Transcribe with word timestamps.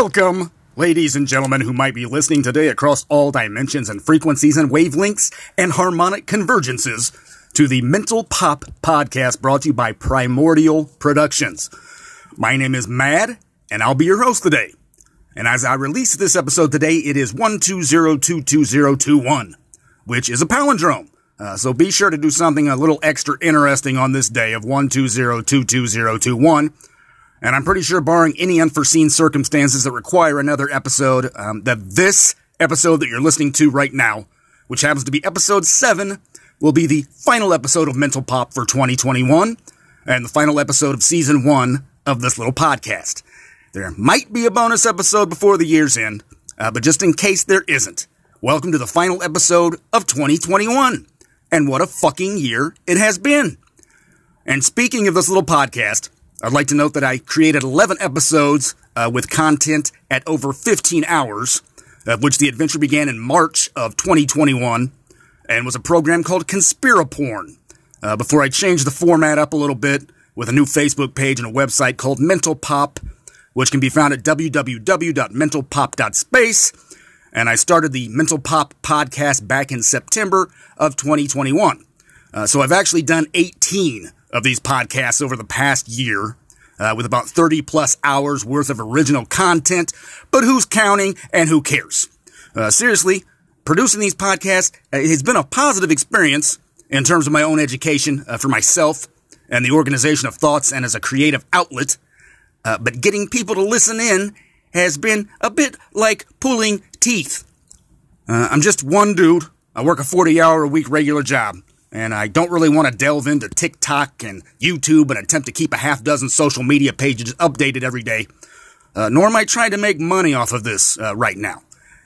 Welcome, 0.00 0.52
ladies 0.76 1.16
and 1.16 1.26
gentlemen 1.26 1.62
who 1.62 1.72
might 1.72 1.92
be 1.92 2.06
listening 2.06 2.44
today 2.44 2.68
across 2.68 3.04
all 3.08 3.32
dimensions 3.32 3.88
and 3.88 4.00
frequencies 4.00 4.56
and 4.56 4.70
wavelengths 4.70 5.34
and 5.58 5.72
harmonic 5.72 6.24
convergences 6.24 7.10
to 7.54 7.66
the 7.66 7.82
Mental 7.82 8.22
Pop 8.22 8.64
podcast 8.80 9.40
brought 9.40 9.62
to 9.62 9.70
you 9.70 9.72
by 9.72 9.90
Primordial 9.90 10.84
Productions. 10.84 11.68
My 12.36 12.56
name 12.56 12.76
is 12.76 12.86
Mad, 12.86 13.38
and 13.72 13.82
I'll 13.82 13.96
be 13.96 14.04
your 14.04 14.22
host 14.22 14.44
today. 14.44 14.72
And 15.34 15.48
as 15.48 15.64
I 15.64 15.74
release 15.74 16.14
this 16.14 16.36
episode 16.36 16.70
today, 16.70 16.98
it 16.98 17.16
is 17.16 17.32
120222021, 17.32 19.54
which 20.04 20.30
is 20.30 20.40
a 20.40 20.46
palindrome. 20.46 21.08
Uh, 21.40 21.56
so 21.56 21.74
be 21.74 21.90
sure 21.90 22.10
to 22.10 22.16
do 22.16 22.30
something 22.30 22.68
a 22.68 22.76
little 22.76 23.00
extra 23.02 23.36
interesting 23.40 23.96
on 23.96 24.12
this 24.12 24.28
day 24.28 24.52
of 24.52 24.62
120222021 24.62 26.72
and 27.40 27.54
I'm 27.54 27.64
pretty 27.64 27.82
sure, 27.82 28.00
barring 28.00 28.34
any 28.38 28.60
unforeseen 28.60 29.10
circumstances 29.10 29.84
that 29.84 29.92
require 29.92 30.38
another 30.38 30.68
episode, 30.70 31.30
um, 31.36 31.62
that 31.62 31.78
this 31.90 32.34
episode 32.60 32.98
that 32.98 33.08
you're 33.08 33.20
listening 33.20 33.52
to 33.52 33.70
right 33.70 33.92
now, 33.92 34.26
which 34.66 34.80
happens 34.80 35.04
to 35.04 35.10
be 35.10 35.24
episode 35.24 35.64
7, 35.64 36.18
will 36.60 36.72
be 36.72 36.86
the 36.86 37.02
final 37.10 37.52
episode 37.52 37.88
of 37.88 37.96
Mental 37.96 38.22
Pop 38.22 38.52
for 38.52 38.64
2021 38.64 39.56
and 40.06 40.24
the 40.24 40.28
final 40.28 40.58
episode 40.58 40.94
of 40.94 41.02
season 41.02 41.44
1 41.44 41.86
of 42.06 42.20
this 42.20 42.38
little 42.38 42.52
podcast. 42.52 43.22
There 43.72 43.90
might 43.92 44.32
be 44.32 44.46
a 44.46 44.50
bonus 44.50 44.86
episode 44.86 45.28
before 45.28 45.56
the 45.56 45.66
year's 45.66 45.96
end, 45.96 46.24
uh, 46.58 46.70
but 46.70 46.82
just 46.82 47.02
in 47.02 47.12
case 47.12 47.44
there 47.44 47.64
isn't, 47.68 48.06
welcome 48.40 48.72
to 48.72 48.78
the 48.78 48.86
final 48.86 49.22
episode 49.22 49.76
of 49.92 50.06
2021. 50.06 51.06
And 51.52 51.68
what 51.68 51.80
a 51.80 51.86
fucking 51.86 52.38
year 52.38 52.74
it 52.86 52.98
has 52.98 53.18
been. 53.18 53.58
And 54.44 54.64
speaking 54.64 55.06
of 55.08 55.14
this 55.14 55.28
little 55.28 55.44
podcast, 55.44 56.10
I'd 56.40 56.52
like 56.52 56.68
to 56.68 56.76
note 56.76 56.94
that 56.94 57.02
I 57.02 57.18
created 57.18 57.64
11 57.64 57.96
episodes 58.00 58.76
uh, 58.94 59.10
with 59.12 59.28
content 59.28 59.90
at 60.08 60.22
over 60.26 60.52
15 60.52 61.04
hours, 61.06 61.62
of 62.06 62.22
which 62.22 62.38
the 62.38 62.48
adventure 62.48 62.78
began 62.78 63.08
in 63.08 63.18
March 63.18 63.68
of 63.74 63.96
2021 63.96 64.92
and 65.48 65.64
was 65.64 65.74
a 65.74 65.80
program 65.80 66.22
called 66.22 66.46
Conspiraporn. 66.46 67.56
Uh, 68.02 68.16
before 68.16 68.42
I 68.42 68.48
changed 68.48 68.86
the 68.86 68.92
format 68.92 69.38
up 69.38 69.52
a 69.52 69.56
little 69.56 69.74
bit 69.74 70.08
with 70.36 70.48
a 70.48 70.52
new 70.52 70.64
Facebook 70.64 71.16
page 71.16 71.40
and 71.40 71.48
a 71.48 71.52
website 71.52 71.96
called 71.96 72.20
Mental 72.20 72.54
Pop, 72.54 73.00
which 73.54 73.72
can 73.72 73.80
be 73.80 73.88
found 73.88 74.14
at 74.14 74.22
www.mentalpop.space. 74.22 76.72
And 77.32 77.48
I 77.48 77.56
started 77.56 77.92
the 77.92 78.06
Mental 78.10 78.38
Pop 78.38 78.74
podcast 78.82 79.48
back 79.48 79.72
in 79.72 79.82
September 79.82 80.48
of 80.76 80.94
2021. 80.94 81.84
Uh, 82.32 82.46
so 82.46 82.60
I've 82.60 82.70
actually 82.70 83.02
done 83.02 83.26
18 83.34 84.12
of 84.30 84.42
these 84.42 84.60
podcasts 84.60 85.22
over 85.22 85.36
the 85.36 85.44
past 85.44 85.88
year. 85.88 86.36
Uh, 86.80 86.94
with 86.96 87.04
about 87.04 87.26
30 87.26 87.62
plus 87.62 87.96
hours 88.04 88.44
worth 88.44 88.70
of 88.70 88.78
original 88.78 89.26
content, 89.26 89.92
but 90.30 90.44
who's 90.44 90.64
counting 90.64 91.16
and 91.32 91.48
who 91.48 91.60
cares? 91.60 92.08
Uh, 92.54 92.70
seriously, 92.70 93.24
producing 93.64 94.00
these 94.00 94.14
podcasts 94.14 94.70
uh, 94.92 94.98
has 94.98 95.24
been 95.24 95.34
a 95.34 95.42
positive 95.42 95.90
experience 95.90 96.60
in 96.88 97.02
terms 97.02 97.26
of 97.26 97.32
my 97.32 97.42
own 97.42 97.58
education 97.58 98.24
uh, 98.28 98.36
for 98.38 98.46
myself 98.46 99.08
and 99.48 99.64
the 99.64 99.70
organization 99.70 100.28
of 100.28 100.34
thoughts 100.34 100.72
and 100.72 100.84
as 100.84 100.94
a 100.94 101.00
creative 101.00 101.44
outlet. 101.52 101.96
Uh, 102.64 102.78
but 102.78 103.00
getting 103.00 103.28
people 103.28 103.54
to 103.54 103.62
listen 103.62 103.98
in 103.98 104.34
has 104.72 104.98
been 104.98 105.28
a 105.40 105.50
bit 105.50 105.76
like 105.92 106.26
pulling 106.40 106.82
teeth. 107.00 107.44
Uh, 108.28 108.48
I'm 108.50 108.60
just 108.60 108.84
one 108.84 109.14
dude. 109.14 109.44
I 109.74 109.82
work 109.82 110.00
a 110.00 110.04
40 110.04 110.40
hour 110.40 110.62
a 110.62 110.68
week 110.68 110.88
regular 110.90 111.22
job 111.22 111.56
and 111.90 112.14
I 112.14 112.28
don't 112.28 112.50
really 112.50 112.68
want 112.68 112.88
to 112.88 112.96
delve 112.96 113.26
into 113.26 113.48
TikTok 113.48 114.22
and 114.22 114.42
YouTube 114.60 115.10
and 115.10 115.18
attempt 115.18 115.46
to 115.46 115.52
keep 115.52 115.72
a 115.72 115.78
half 115.78 116.02
dozen 116.02 116.28
social 116.28 116.62
media 116.62 116.92
pages 116.92 117.34
updated 117.34 117.82
every 117.82 118.02
day. 118.02 118.26
Uh, 118.94 119.08
nor 119.08 119.26
am 119.26 119.36
I 119.36 119.44
trying 119.44 119.70
to 119.70 119.78
make 119.78 120.00
money 120.00 120.34
off 120.34 120.52
of 120.52 120.64
this 120.64 120.98
uh, 120.98 121.14
right 121.16 121.36
now. 121.36 121.62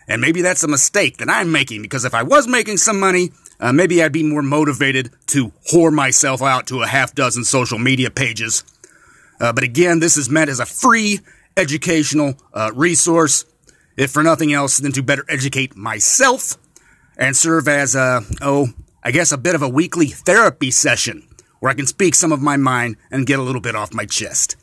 And 0.09 0.21
maybe 0.21 0.43
that's 0.43 0.63
a 0.63 0.69
mistake 0.69 1.19
that 1.19 1.31
I'm 1.31 1.51
making 1.51 1.83
because 1.83 2.05
if 2.05 2.15
I 2.15 2.23
was 2.23 2.47
making 2.47 2.77
some 2.77 3.01
money, 3.01 3.33
uh, 3.61 3.73
maybe 3.73 4.03
I'd 4.03 4.13
be 4.13 4.23
more 4.23 4.43
motivated 4.43 5.11
to 5.29 5.53
whore 5.73 5.93
myself 5.93 6.43
out 6.43 6.67
to 6.69 6.83
a 6.83 6.87
half 6.87 7.15
dozen 7.15 7.45
social 7.45 7.79
media 7.79 8.11
pages. 8.11 8.65
Uh, 9.41 9.53
but 9.53 9.65
again, 9.65 10.01
this 10.01 10.17
is 10.17 10.29
meant 10.29 10.51
as 10.51 10.61
a 10.61 10.67
free 10.67 11.21
educational 11.57 12.35
uh, 12.53 12.71
resource, 12.75 13.45
if 13.97 14.11
for 14.11 14.23
nothing 14.23 14.53
else 14.53 14.79
than 14.79 14.93
to 14.93 15.03
better 15.03 15.25
educate 15.29 15.77
myself 15.77 16.57
and 17.17 17.37
serve 17.37 17.69
as 17.69 17.95
a, 17.95 18.23
oh, 18.41 18.69
I 19.05 19.11
guess, 19.11 19.33
a 19.33 19.39
bit 19.39 19.55
of 19.55 19.63
a 19.63 19.69
weekly 19.69 20.07
therapy 20.07 20.71
session 20.71 21.27
where 21.61 21.71
I 21.71 21.75
can 21.75 21.87
speak 21.87 22.15
some 22.15 22.33
of 22.33 22.41
my 22.41 22.57
mind 22.57 22.97
and 23.11 23.27
get 23.27 23.39
a 23.39 23.43
little 23.43 23.61
bit 23.61 23.75
off 23.75 23.95
my 23.95 24.05
chest. 24.05 24.57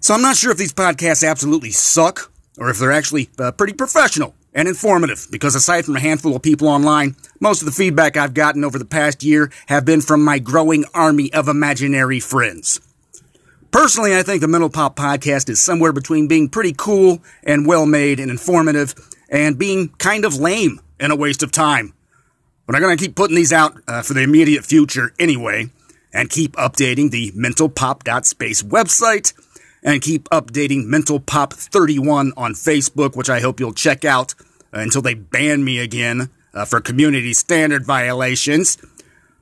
So 0.00 0.14
I'm 0.14 0.22
not 0.22 0.36
sure 0.36 0.52
if 0.52 0.58
these 0.58 0.72
podcasts 0.72 1.28
absolutely 1.28 1.70
suck 1.70 2.32
or 2.58 2.70
if 2.70 2.78
they're 2.78 2.92
actually 2.92 3.30
uh, 3.38 3.52
pretty 3.52 3.72
professional 3.72 4.34
and 4.54 4.68
informative 4.68 5.26
because 5.30 5.54
aside 5.54 5.84
from 5.84 5.96
a 5.96 6.00
handful 6.00 6.34
of 6.34 6.42
people 6.42 6.68
online, 6.68 7.16
most 7.40 7.62
of 7.62 7.66
the 7.66 7.72
feedback 7.72 8.16
I've 8.16 8.34
gotten 8.34 8.64
over 8.64 8.78
the 8.78 8.84
past 8.84 9.22
year 9.22 9.50
have 9.66 9.84
been 9.84 10.00
from 10.00 10.24
my 10.24 10.38
growing 10.38 10.84
army 10.94 11.32
of 11.32 11.48
imaginary 11.48 12.20
friends. 12.20 12.80
Personally, 13.70 14.16
I 14.16 14.22
think 14.22 14.40
the 14.40 14.48
Mental 14.48 14.70
Pop 14.70 14.96
podcast 14.96 15.48
is 15.48 15.60
somewhere 15.60 15.92
between 15.92 16.26
being 16.26 16.48
pretty 16.48 16.72
cool 16.76 17.22
and 17.44 17.66
well 17.66 17.84
made 17.84 18.18
and 18.18 18.30
informative 18.30 18.94
and 19.28 19.58
being 19.58 19.88
kind 19.98 20.24
of 20.24 20.36
lame 20.36 20.80
and 20.98 21.12
a 21.12 21.16
waste 21.16 21.42
of 21.42 21.52
time. 21.52 21.92
But 22.68 22.76
I'm 22.76 22.82
going 22.82 22.98
to 22.98 23.02
keep 23.02 23.16
putting 23.16 23.34
these 23.34 23.50
out 23.50 23.80
uh, 23.88 24.02
for 24.02 24.12
the 24.12 24.22
immediate 24.22 24.62
future 24.62 25.14
anyway, 25.18 25.70
and 26.12 26.28
keep 26.28 26.52
updating 26.56 27.10
the 27.10 27.32
mentalpop.space 27.32 28.62
website, 28.62 29.32
and 29.82 30.02
keep 30.02 30.28
updating 30.28 30.84
Mental 30.84 31.18
Pop 31.18 31.54
31 31.54 32.34
on 32.36 32.52
Facebook, 32.52 33.16
which 33.16 33.30
I 33.30 33.40
hope 33.40 33.58
you'll 33.58 33.72
check 33.72 34.04
out 34.04 34.34
uh, 34.74 34.80
until 34.80 35.00
they 35.00 35.14
ban 35.14 35.64
me 35.64 35.78
again 35.78 36.28
uh, 36.52 36.66
for 36.66 36.82
community 36.82 37.32
standard 37.32 37.86
violations. 37.86 38.76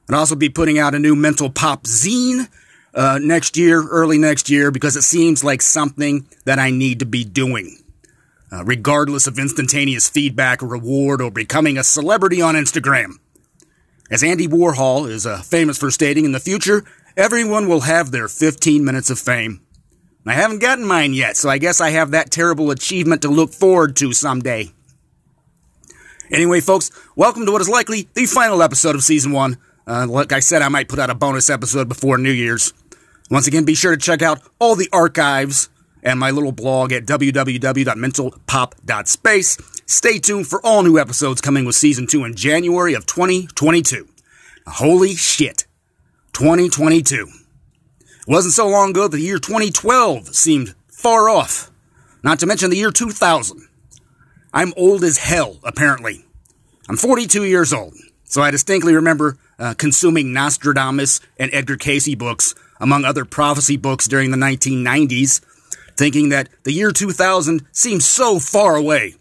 And 0.06 0.14
also 0.14 0.36
be 0.36 0.48
putting 0.48 0.78
out 0.78 0.94
a 0.94 1.00
new 1.00 1.16
Mental 1.16 1.50
Pop 1.50 1.82
zine 1.82 2.48
uh, 2.94 3.18
next 3.20 3.56
year, 3.56 3.88
early 3.88 4.18
next 4.18 4.48
year, 4.48 4.70
because 4.70 4.94
it 4.94 5.02
seems 5.02 5.42
like 5.42 5.62
something 5.62 6.28
that 6.44 6.60
I 6.60 6.70
need 6.70 7.00
to 7.00 7.06
be 7.06 7.24
doing 7.24 7.82
uh, 8.52 8.64
regardless 8.64 9.26
of 9.26 9.38
instantaneous 9.38 10.08
feedback 10.08 10.62
reward 10.62 11.20
or 11.20 11.30
becoming 11.30 11.78
a 11.78 11.84
celebrity 11.84 12.40
on 12.40 12.54
Instagram. 12.54 13.12
As 14.10 14.22
Andy 14.22 14.46
Warhol 14.46 15.08
is 15.08 15.26
uh, 15.26 15.42
famous 15.42 15.78
for 15.78 15.90
stating, 15.90 16.24
in 16.24 16.32
the 16.32 16.40
future, 16.40 16.84
everyone 17.16 17.68
will 17.68 17.80
have 17.80 18.10
their 18.10 18.28
15 18.28 18.84
minutes 18.84 19.10
of 19.10 19.18
fame. 19.18 19.60
I 20.24 20.32
haven't 20.34 20.58
gotten 20.58 20.84
mine 20.84 21.14
yet, 21.14 21.36
so 21.36 21.48
I 21.48 21.58
guess 21.58 21.80
I 21.80 21.90
have 21.90 22.10
that 22.10 22.30
terrible 22.30 22.70
achievement 22.70 23.22
to 23.22 23.28
look 23.28 23.52
forward 23.52 23.94
to 23.96 24.12
someday. 24.12 24.72
Anyway, 26.32 26.60
folks, 26.60 26.90
welcome 27.14 27.46
to 27.46 27.52
what 27.52 27.60
is 27.60 27.68
likely 27.68 28.08
the 28.14 28.26
final 28.26 28.60
episode 28.60 28.96
of 28.96 29.04
season 29.04 29.30
one. 29.30 29.58
Uh, 29.86 30.06
like 30.08 30.32
I 30.32 30.40
said, 30.40 30.62
I 30.62 30.68
might 30.68 30.88
put 30.88 30.98
out 30.98 31.10
a 31.10 31.14
bonus 31.14 31.48
episode 31.48 31.88
before 31.88 32.18
New 32.18 32.32
Year's. 32.32 32.72
Once 33.30 33.46
again, 33.46 33.64
be 33.64 33.76
sure 33.76 33.92
to 33.92 34.00
check 34.00 34.22
out 34.22 34.40
all 34.58 34.74
the 34.74 34.88
archives 34.92 35.68
and 36.06 36.18
my 36.20 36.30
little 36.30 36.52
blog 36.52 36.92
at 36.92 37.04
www.mentalpop.space. 37.04 39.82
Stay 39.86 40.18
tuned 40.18 40.46
for 40.46 40.64
all 40.64 40.84
new 40.84 40.98
episodes 40.98 41.40
coming 41.40 41.64
with 41.64 41.74
season 41.74 42.06
two 42.06 42.22
in 42.24 42.36
January 42.36 42.94
of 42.94 43.06
2022. 43.06 44.06
Holy 44.68 45.16
shit. 45.16 45.66
2022. 46.32 47.26
It 47.26 48.28
wasn't 48.28 48.54
so 48.54 48.68
long 48.68 48.90
ago 48.90 49.08
that 49.08 49.16
the 49.16 49.22
year 49.22 49.40
2012 49.40 50.28
seemed 50.28 50.76
far 50.86 51.28
off. 51.28 51.72
Not 52.22 52.38
to 52.38 52.46
mention 52.46 52.70
the 52.70 52.76
year 52.76 52.92
2000. 52.92 53.66
I'm 54.54 54.72
old 54.76 55.02
as 55.02 55.18
hell, 55.18 55.56
apparently. 55.64 56.24
I'm 56.88 56.96
42 56.96 57.42
years 57.44 57.72
old, 57.72 57.94
so 58.24 58.42
I 58.42 58.52
distinctly 58.52 58.94
remember 58.94 59.38
uh, 59.58 59.74
consuming 59.74 60.32
Nostradamus 60.32 61.18
and 61.36 61.52
Edgar 61.52 61.76
Cayce 61.76 62.14
books, 62.14 62.54
among 62.80 63.04
other 63.04 63.24
prophecy 63.24 63.76
books 63.76 64.06
during 64.06 64.30
the 64.30 64.36
1990s, 64.36 65.40
thinking 65.96 66.28
that 66.30 66.48
the 66.64 66.72
year 66.72 66.92
2000 66.92 67.66
seems 67.72 68.06
so 68.06 68.38
far 68.38 68.76
away, 68.76 69.14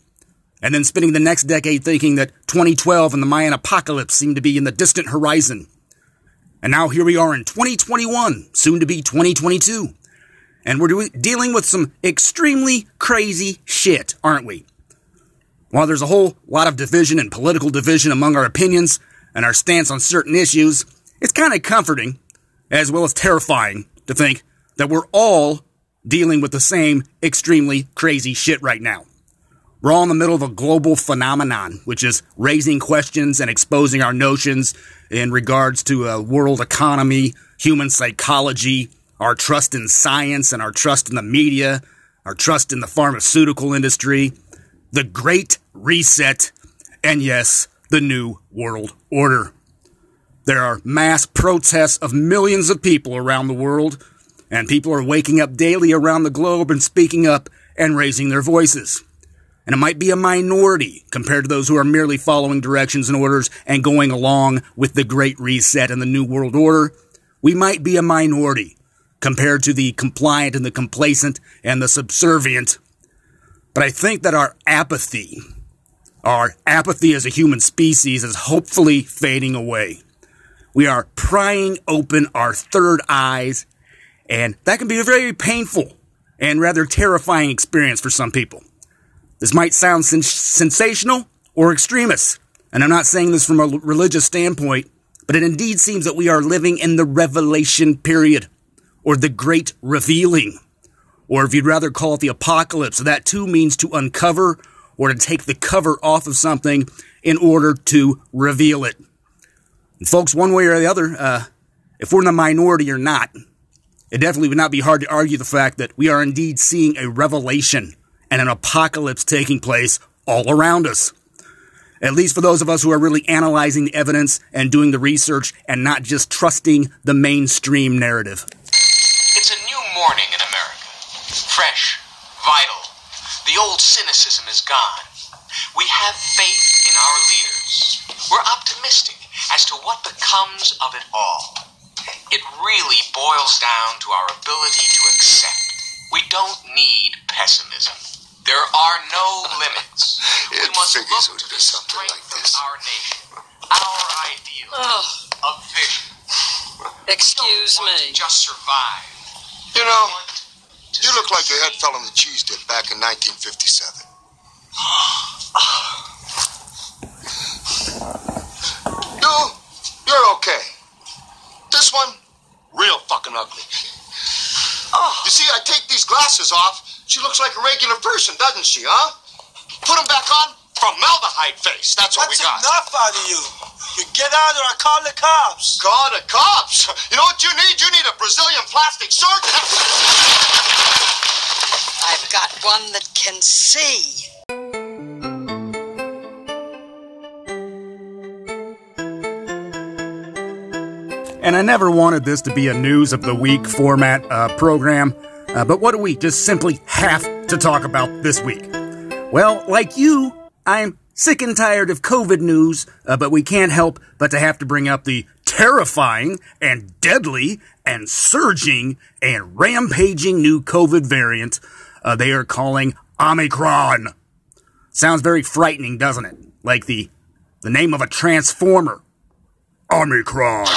and 0.62 0.74
then 0.74 0.84
spending 0.84 1.14
the 1.14 1.20
next 1.20 1.44
decade 1.44 1.84
thinking 1.84 2.16
that 2.16 2.32
2012 2.48 3.14
and 3.14 3.22
the 3.22 3.28
Mayan 3.28 3.54
apocalypse 3.54 4.16
seemed 4.16 4.36
to 4.36 4.42
be 4.42 4.58
in 4.58 4.64
the 4.64 4.72
distant 4.72 5.10
horizon. 5.10 5.68
And 6.62 6.72
now 6.72 6.90
here 6.90 7.06
we 7.06 7.18
are 7.18 7.36
in 7.36 7.44
2021, 7.44 8.50
soon 8.54 8.80
to 8.80 8.86
be 8.86 9.02
2022. 9.02 9.90
And 10.66 10.80
we're 10.80 10.88
doing, 10.88 11.10
dealing 11.10 11.54
with 11.54 11.66
some 11.66 11.94
extremely 12.04 12.88
crazy 12.98 13.60
shit, 13.66 14.16
aren't 14.24 14.48
we? 14.48 14.66
While 15.70 15.86
there's 15.86 16.02
a 16.02 16.08
whole 16.08 16.38
lot 16.48 16.68
of 16.68 16.78
division 16.78 17.20
and 17.20 17.32
political 17.32 17.70
division 17.70 18.12
among 18.12 18.36
our 18.36 18.46
opinions 18.46 19.00
and 19.36 19.46
our 19.46 19.54
stance 19.54 19.92
on 19.92 20.00
certain 20.00 20.34
issues, 20.34 20.86
it's 21.22 21.34
kind 21.34 21.54
of 21.54 21.62
comforting, 21.62 22.18
as 22.72 22.92
well 22.92 23.04
as 23.04 23.14
terrifying, 23.14 23.86
to 24.08 24.16
think 24.16 24.42
that 24.78 24.90
we're 24.90 25.06
all 25.12 25.65
dealing 26.08 26.42
with 26.42 26.52
the 26.52 26.60
same 26.60 27.04
extremely 27.22 27.88
crazy 27.96 28.34
shit 28.34 28.62
right 28.62 28.82
now. 28.82 29.06
We're 29.82 29.92
all 29.92 30.04
in 30.04 30.10
the 30.10 30.16
middle 30.16 30.36
of 30.36 30.42
a 30.42 30.48
global 30.48 30.96
phenomenon, 30.96 31.82
which 31.86 32.04
is 32.04 32.24
raising 32.38 32.80
questions 32.80 33.40
and 33.40 33.50
exposing 33.50 34.02
our 34.02 34.14
notions 34.14 34.74
in 35.12 35.32
regards 35.32 35.84
to 35.84 36.08
a 36.08 36.22
world 36.22 36.60
economy, 36.60 37.34
human 37.60 37.90
psychology, 37.90 38.90
our 39.20 39.36
trust 39.36 39.76
in 39.76 39.88
science 39.88 40.52
and 40.52 40.62
our 40.62 40.72
trust 40.72 41.10
in 41.10 41.16
the 41.16 41.22
media, 41.22 41.82
our 42.26 42.34
trust 42.34 42.74
in 42.74 42.80
the 42.80 42.88
pharmaceutical 42.88 43.74
industry, 43.74 44.34
the 44.92 45.04
Great 45.04 45.60
Reset, 45.74 46.52
and 47.04 47.22
yes, 47.22 47.68
the 47.92 48.02
New 48.02 48.40
World 48.52 48.94
Order. 49.12 49.54
There 50.46 50.64
are 50.64 50.82
mass 50.84 51.26
protests 51.26 51.98
of 51.98 52.14
millions 52.14 52.70
of 52.70 52.82
people 52.82 53.16
around 53.16 53.48
the 53.48 53.54
world, 53.54 54.04
and 54.50 54.68
people 54.68 54.94
are 54.94 55.04
waking 55.04 55.40
up 55.40 55.56
daily 55.56 55.92
around 55.92 56.24
the 56.24 56.30
globe 56.30 56.72
and 56.72 56.82
speaking 56.82 57.26
up 57.26 57.50
and 57.78 57.98
raising 57.98 58.30
their 58.30 58.42
voices. 58.42 59.04
And 59.66 59.74
it 59.74 59.78
might 59.78 59.98
be 59.98 60.12
a 60.12 60.16
minority 60.16 61.06
compared 61.10 61.46
to 61.46 61.48
those 61.48 61.68
who 61.68 61.76
are 61.76 61.84
merely 61.84 62.18
following 62.18 62.62
directions 62.62 63.10
and 63.10 63.18
orders 63.18 63.50
and 63.66 63.84
going 63.84 64.12
along 64.12 64.62
with 64.76 64.94
the 64.94 65.04
Great 65.04 65.40
Reset 65.40 65.90
and 65.90 66.02
the 66.02 66.06
New 66.06 66.24
World 66.24 66.56
Order. 66.56 66.94
We 67.42 67.56
might 67.56 67.84
be 67.84 67.98
a 67.98 68.04
minority 68.04 68.78
compared 69.20 69.64
to 69.64 69.74
the 69.74 69.94
compliant 69.94 70.56
and 70.56 70.64
the 70.64 70.72
complacent 70.72 71.40
and 71.64 71.82
the 71.82 71.88
subservient. 71.88 72.78
But 73.74 73.84
I 73.84 73.90
think 73.90 74.22
that 74.22 74.36
our 74.36 74.56
apathy, 74.68 75.40
our 76.24 76.56
apathy 76.68 77.14
as 77.14 77.26
a 77.26 77.30
human 77.30 77.60
species 77.60 78.24
is 78.24 78.36
hopefully 78.36 79.02
fading 79.02 79.56
away. 79.56 80.02
We 80.76 80.86
are 80.86 81.08
prying 81.16 81.80
open 81.88 82.28
our 82.36 82.54
third 82.54 83.02
eyes, 83.10 83.66
and 84.30 84.56
that 84.64 84.80
can 84.80 84.88
be 84.88 85.00
a 85.00 85.04
very 85.04 85.34
painful 85.34 85.94
and 86.40 86.60
rather 86.60 86.86
terrifying 86.86 87.50
experience 87.50 88.02
for 88.02 88.10
some 88.10 88.32
people. 88.32 88.64
This 89.40 89.54
might 89.54 89.74
sound 89.74 90.06
sens- 90.06 90.32
sensational 90.32 91.28
or 91.54 91.72
extremist, 91.72 92.40
and 92.72 92.84
I'm 92.84 92.90
not 92.90 93.06
saying 93.06 93.32
this 93.32 93.46
from 93.46 93.60
a 93.60 93.68
religious 93.68 94.26
standpoint, 94.26 94.90
but 95.28 95.36
it 95.36 95.44
indeed 95.44 95.80
seems 95.80 96.06
that 96.06 96.16
we 96.16 96.30
are 96.30 96.42
living 96.42 96.78
in 96.78 96.96
the 96.96 97.06
revelation 97.06 97.98
period, 97.98 98.48
or 99.04 99.16
the 99.16 99.30
great 99.30 99.74
revealing, 99.82 100.60
or 101.28 101.46
if 101.46 101.54
you'd 101.54 101.66
rather 101.66 101.92
call 101.92 102.16
it 102.16 102.20
the 102.20 102.28
apocalypse, 102.28 103.00
that 103.00 103.26
too 103.26 103.48
means 103.48 103.78
to 103.78 103.90
uncover 103.94 104.58
or 104.98 105.10
to 105.10 105.16
take 105.16 105.44
the 105.44 105.56
cover 105.56 105.98
off 106.02 106.28
of 106.28 106.36
something 106.36 106.88
in 107.24 107.38
order 107.38 107.74
to 107.74 108.22
reveal 108.32 108.84
it. 108.86 108.96
And 110.00 110.08
folks, 110.08 110.36
one 110.36 110.54
way 110.54 110.66
or 110.66 110.80
the 110.80 110.88
other, 110.88 111.16
uh, 111.18 111.44
if 112.00 112.12
we're 112.12 112.22
in 112.22 112.26
the 112.26 112.32
minority 112.32 112.92
or 112.92 112.98
not, 112.98 113.30
it 114.16 114.22
definitely 114.22 114.48
would 114.48 114.58
not 114.58 114.72
be 114.72 114.80
hard 114.80 115.02
to 115.02 115.12
argue 115.12 115.38
the 115.38 115.44
fact 115.44 115.78
that 115.78 115.92
we 115.98 116.08
are 116.08 116.24
indeed 116.24 116.58
seeing 116.58 116.96
a 116.96 117.10
revelation 117.10 117.96
and 118.32 118.42
an 118.42 118.48
apocalypse 118.48 119.26
taking 119.26 119.60
place 119.60 120.00
all 120.26 120.50
around 120.50 120.88
us. 120.88 121.12
At 122.02 122.14
least 122.14 122.34
for 122.34 122.40
those 122.40 122.62
of 122.62 122.70
us 122.70 122.82
who 122.82 122.94
are 122.94 122.98
really 122.98 123.28
analyzing 123.28 123.84
the 123.84 123.94
evidence 123.94 124.40
and 124.54 124.72
doing 124.72 124.92
the 124.92 125.00
research 125.00 125.54
and 125.68 125.84
not 125.84 126.02
just 126.02 126.32
trusting 126.32 126.94
the 127.04 127.14
mainstream 127.14 128.00
narrative. 128.00 128.46
It's 128.72 129.52
a 129.52 129.60
new 129.68 129.82
morning 130.00 130.32
in 130.32 130.40
America. 130.40 130.88
Fresh, 131.52 132.00
vital. 132.40 132.88
The 133.46 133.60
old 133.60 133.82
cynicism 133.82 134.46
is 134.50 134.62
gone. 134.62 135.04
We 135.76 135.84
have 135.92 136.16
faith 136.16 136.88
in 136.88 136.96
our 136.96 137.20
leaders. 137.28 138.32
We're 138.32 138.48
optimistic 138.48 139.18
as 139.54 139.66
to 139.66 139.74
what 139.84 140.06
becomes 140.06 140.80
of 140.80 140.96
it 140.96 141.04
all. 141.14 141.55
It 142.36 142.44
really 142.60 143.00
boils 143.16 143.60
down 143.64 143.96
to 144.04 144.12
our 144.12 144.28
ability 144.36 144.88
to 144.92 145.02
accept. 145.16 145.56
We 146.12 146.20
don't 146.28 146.60
need 146.76 147.16
pessimism. 147.32 147.96
There 148.44 148.60
are 148.60 148.98
no 149.16 149.28
limits. 149.64 150.20
we 150.52 150.58
It 150.60 150.68
must 150.76 150.94
figures 151.00 151.30
look 151.32 151.40
to 151.40 151.48
be 151.48 151.56
the 151.56 151.64
something 151.64 152.04
like 152.12 152.28
this. 152.36 152.52
of 152.52 152.60
our 152.60 152.76
nation, 152.84 153.40
our 153.72 154.04
ideals 154.36 155.32
of 155.48 155.56
vision. 155.72 156.12
Excuse 157.08 157.80
Don't 157.80 157.88
want 157.88 158.00
to 158.04 158.08
me. 158.08 158.14
just 158.14 158.38
survive. 158.44 159.08
You 159.76 159.86
know, 159.88 160.04
you 161.02 161.10
look 161.16 161.32
like 161.32 161.46
the 161.48 161.56
head 161.64 161.72
fell 161.80 161.96
on 161.96 162.04
the 162.04 162.12
cheese 162.20 162.44
dip 162.44 162.60
back 162.68 162.92
in 162.92 163.00
1957. 163.00 164.12
You, 169.22 169.32
you're 170.08 170.34
okay. 170.36 170.62
This 171.72 171.92
one, 171.94 172.10
real 173.36 173.46
fucking 173.46 173.60
ugly. 173.60 173.64
Oh. 174.96 175.14
You 175.26 175.32
see, 175.32 175.48
I 175.52 175.60
take 175.68 175.88
these 175.92 176.04
glasses 176.06 176.52
off. 176.52 177.04
She 177.08 177.20
looks 177.20 177.40
like 177.40 177.52
a 177.58 177.62
regular 177.64 177.96
person, 178.02 178.36
doesn't 178.40 178.66
she, 178.66 178.84
huh? 178.88 179.12
Put 179.84 180.00
them 180.00 180.08
back 180.08 180.26
on. 180.32 180.56
Formaldehyde 180.76 181.56
face. 181.56 181.96
That's 181.96 182.18
what 182.20 182.28
That's 182.28 182.40
we 182.40 182.44
got. 182.44 182.60
enough 182.60 182.92
out 182.92 183.16
of 183.16 183.24
you. 183.32 183.40
You 183.96 184.04
get 184.12 184.28
out 184.28 184.54
or 184.60 184.66
I 184.68 184.76
call 184.76 185.00
the 185.08 185.16
cops. 185.16 185.80
God, 185.80 186.12
the 186.12 186.24
cops. 186.28 186.88
You 187.12 187.18
know 187.18 187.24
what 187.24 187.40
you 187.44 187.50
need? 187.56 187.80
You 187.80 187.88
need 187.96 188.04
a 188.04 188.16
Brazilian 188.20 188.60
plastic 188.68 189.12
surgeon. 189.12 189.56
I've 192.04 192.28
got 192.30 192.52
one 192.64 192.92
that 192.92 193.08
can 193.16 193.40
see. 193.42 194.25
And 201.46 201.56
I 201.56 201.62
never 201.62 201.92
wanted 201.92 202.26
this 202.26 202.42
to 202.42 202.54
be 202.54 202.70
a 202.70 202.74
news 202.74 203.14
of 203.14 203.22
the 203.22 203.36
week 203.36 203.68
format 203.68 204.26
uh, 204.32 204.58
program, 204.58 205.16
uh, 205.50 205.64
but 205.64 205.80
what 205.80 205.94
do 205.94 206.00
we 206.00 206.16
just 206.16 206.44
simply 206.44 206.82
have 206.88 207.22
to 207.46 207.56
talk 207.56 207.84
about 207.84 208.24
this 208.24 208.42
week? 208.42 208.68
Well, 209.32 209.64
like 209.68 209.96
you, 209.96 210.34
I'm 210.66 210.98
sick 211.14 211.44
and 211.44 211.56
tired 211.56 211.92
of 211.92 212.02
COVID 212.02 212.40
news, 212.40 212.88
uh, 213.06 213.16
but 213.16 213.32
we 213.32 213.44
can't 213.44 213.72
help 213.72 214.00
but 214.18 214.32
to 214.32 214.40
have 214.40 214.58
to 214.58 214.66
bring 214.66 214.88
up 214.88 215.04
the 215.04 215.28
terrifying 215.46 216.40
and 216.60 217.00
deadly 217.00 217.60
and 217.86 218.10
surging 218.10 218.98
and 219.22 219.56
rampaging 219.56 220.42
new 220.42 220.64
COVID 220.64 221.06
variant 221.06 221.60
uh, 222.06 222.16
they 222.16 222.32
are 222.32 222.44
calling 222.44 222.96
Omicron. 223.20 224.10
Sounds 224.92 225.22
very 225.22 225.42
frightening, 225.42 225.98
doesn't 225.98 226.26
it? 226.26 226.38
Like 226.64 226.86
the 226.86 227.10
the 227.62 227.70
name 227.72 227.94
of 227.94 228.02
a 228.02 228.08
transformer. 228.08 229.02
Omicron. 229.92 230.68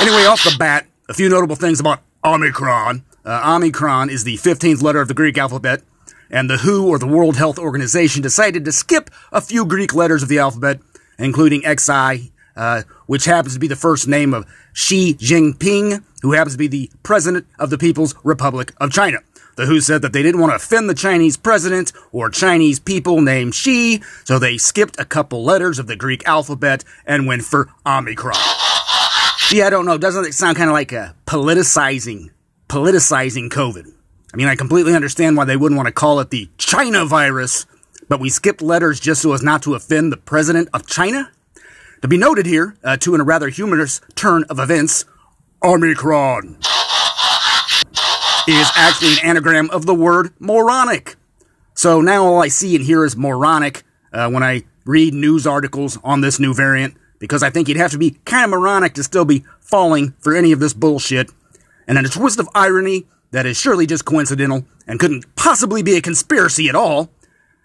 Anyway, 0.00 0.24
off 0.26 0.44
the 0.44 0.54
bat, 0.56 0.86
a 1.08 1.14
few 1.14 1.28
notable 1.28 1.56
things 1.56 1.80
about 1.80 2.00
Omicron. 2.24 3.02
Uh, 3.24 3.54
Omicron 3.56 4.10
is 4.10 4.22
the 4.22 4.36
15th 4.36 4.80
letter 4.80 5.00
of 5.00 5.08
the 5.08 5.14
Greek 5.14 5.36
alphabet, 5.36 5.82
and 6.30 6.48
the 6.48 6.58
WHO, 6.58 6.86
or 6.86 7.00
the 7.00 7.06
World 7.06 7.36
Health 7.36 7.58
Organization, 7.58 8.22
decided 8.22 8.64
to 8.64 8.70
skip 8.70 9.10
a 9.32 9.40
few 9.40 9.66
Greek 9.66 9.92
letters 9.94 10.22
of 10.22 10.28
the 10.28 10.38
alphabet, 10.38 10.78
including 11.18 11.62
XI, 11.62 12.30
uh, 12.54 12.82
which 13.06 13.24
happens 13.24 13.54
to 13.54 13.60
be 13.60 13.66
the 13.66 13.74
first 13.74 14.06
name 14.06 14.32
of 14.34 14.46
Xi 14.72 15.14
Jinping, 15.14 16.04
who 16.22 16.32
happens 16.32 16.54
to 16.54 16.58
be 16.58 16.68
the 16.68 16.90
president 17.02 17.48
of 17.58 17.70
the 17.70 17.78
People's 17.78 18.14
Republic 18.22 18.72
of 18.80 18.92
China. 18.92 19.18
The 19.56 19.66
WHO 19.66 19.80
said 19.80 20.02
that 20.02 20.12
they 20.12 20.22
didn't 20.22 20.40
want 20.40 20.52
to 20.52 20.56
offend 20.56 20.88
the 20.88 20.94
Chinese 20.94 21.36
president 21.36 21.92
or 22.12 22.30
Chinese 22.30 22.78
people 22.78 23.20
named 23.20 23.56
Xi, 23.56 24.00
so 24.22 24.38
they 24.38 24.58
skipped 24.58 25.00
a 25.00 25.04
couple 25.04 25.42
letters 25.42 25.80
of 25.80 25.88
the 25.88 25.96
Greek 25.96 26.24
alphabet 26.28 26.84
and 27.04 27.26
went 27.26 27.42
for 27.42 27.68
Omicron. 27.84 28.36
Yeah, 29.50 29.66
I 29.66 29.70
don't 29.70 29.86
know. 29.86 29.96
Doesn't 29.96 30.26
it 30.26 30.34
sound 30.34 30.58
kind 30.58 30.68
of 30.68 30.74
like 30.74 30.92
a 30.92 31.14
politicizing, 31.26 32.28
politicizing 32.68 33.48
COVID? 33.48 33.90
I 34.32 34.36
mean, 34.36 34.46
I 34.46 34.56
completely 34.56 34.94
understand 34.94 35.38
why 35.38 35.46
they 35.46 35.56
wouldn't 35.56 35.78
want 35.78 35.86
to 35.86 35.92
call 35.92 36.20
it 36.20 36.28
the 36.28 36.50
China 36.58 37.06
virus, 37.06 37.64
but 38.10 38.20
we 38.20 38.28
skipped 38.28 38.60
letters 38.60 39.00
just 39.00 39.22
so 39.22 39.32
as 39.32 39.42
not 39.42 39.62
to 39.62 39.74
offend 39.74 40.12
the 40.12 40.18
president 40.18 40.68
of 40.74 40.86
China? 40.86 41.30
To 42.02 42.08
be 42.08 42.18
noted 42.18 42.44
here, 42.44 42.76
uh, 42.84 42.98
to 42.98 43.14
in 43.14 43.22
a 43.22 43.24
rather 43.24 43.48
humorous 43.48 44.02
turn 44.14 44.44
of 44.50 44.58
events, 44.58 45.06
Omicron 45.62 46.58
is 48.46 48.70
actually 48.76 49.12
an 49.12 49.18
anagram 49.24 49.70
of 49.70 49.86
the 49.86 49.94
word 49.94 50.34
moronic. 50.38 51.16
So 51.72 52.02
now 52.02 52.26
all 52.26 52.42
I 52.42 52.48
see 52.48 52.76
and 52.76 52.84
hear 52.84 53.02
is 53.02 53.16
moronic 53.16 53.82
uh, 54.12 54.28
when 54.28 54.42
I 54.42 54.64
read 54.84 55.14
news 55.14 55.46
articles 55.46 55.98
on 56.04 56.20
this 56.20 56.38
new 56.38 56.52
variant, 56.52 56.97
because 57.18 57.42
I 57.42 57.50
think 57.50 57.68
you'd 57.68 57.76
have 57.76 57.92
to 57.92 57.98
be 57.98 58.18
kind 58.24 58.44
of 58.44 58.50
moronic 58.50 58.94
to 58.94 59.02
still 59.02 59.24
be 59.24 59.44
falling 59.60 60.14
for 60.20 60.34
any 60.34 60.52
of 60.52 60.60
this 60.60 60.74
bullshit. 60.74 61.30
And 61.86 61.98
in 61.98 62.04
a 62.04 62.08
twist 62.08 62.38
of 62.38 62.48
irony 62.54 63.06
that 63.30 63.46
is 63.46 63.58
surely 63.58 63.86
just 63.86 64.04
coincidental 64.04 64.64
and 64.86 65.00
couldn't 65.00 65.34
possibly 65.36 65.82
be 65.82 65.96
a 65.96 66.00
conspiracy 66.00 66.68
at 66.68 66.74
all, 66.74 67.10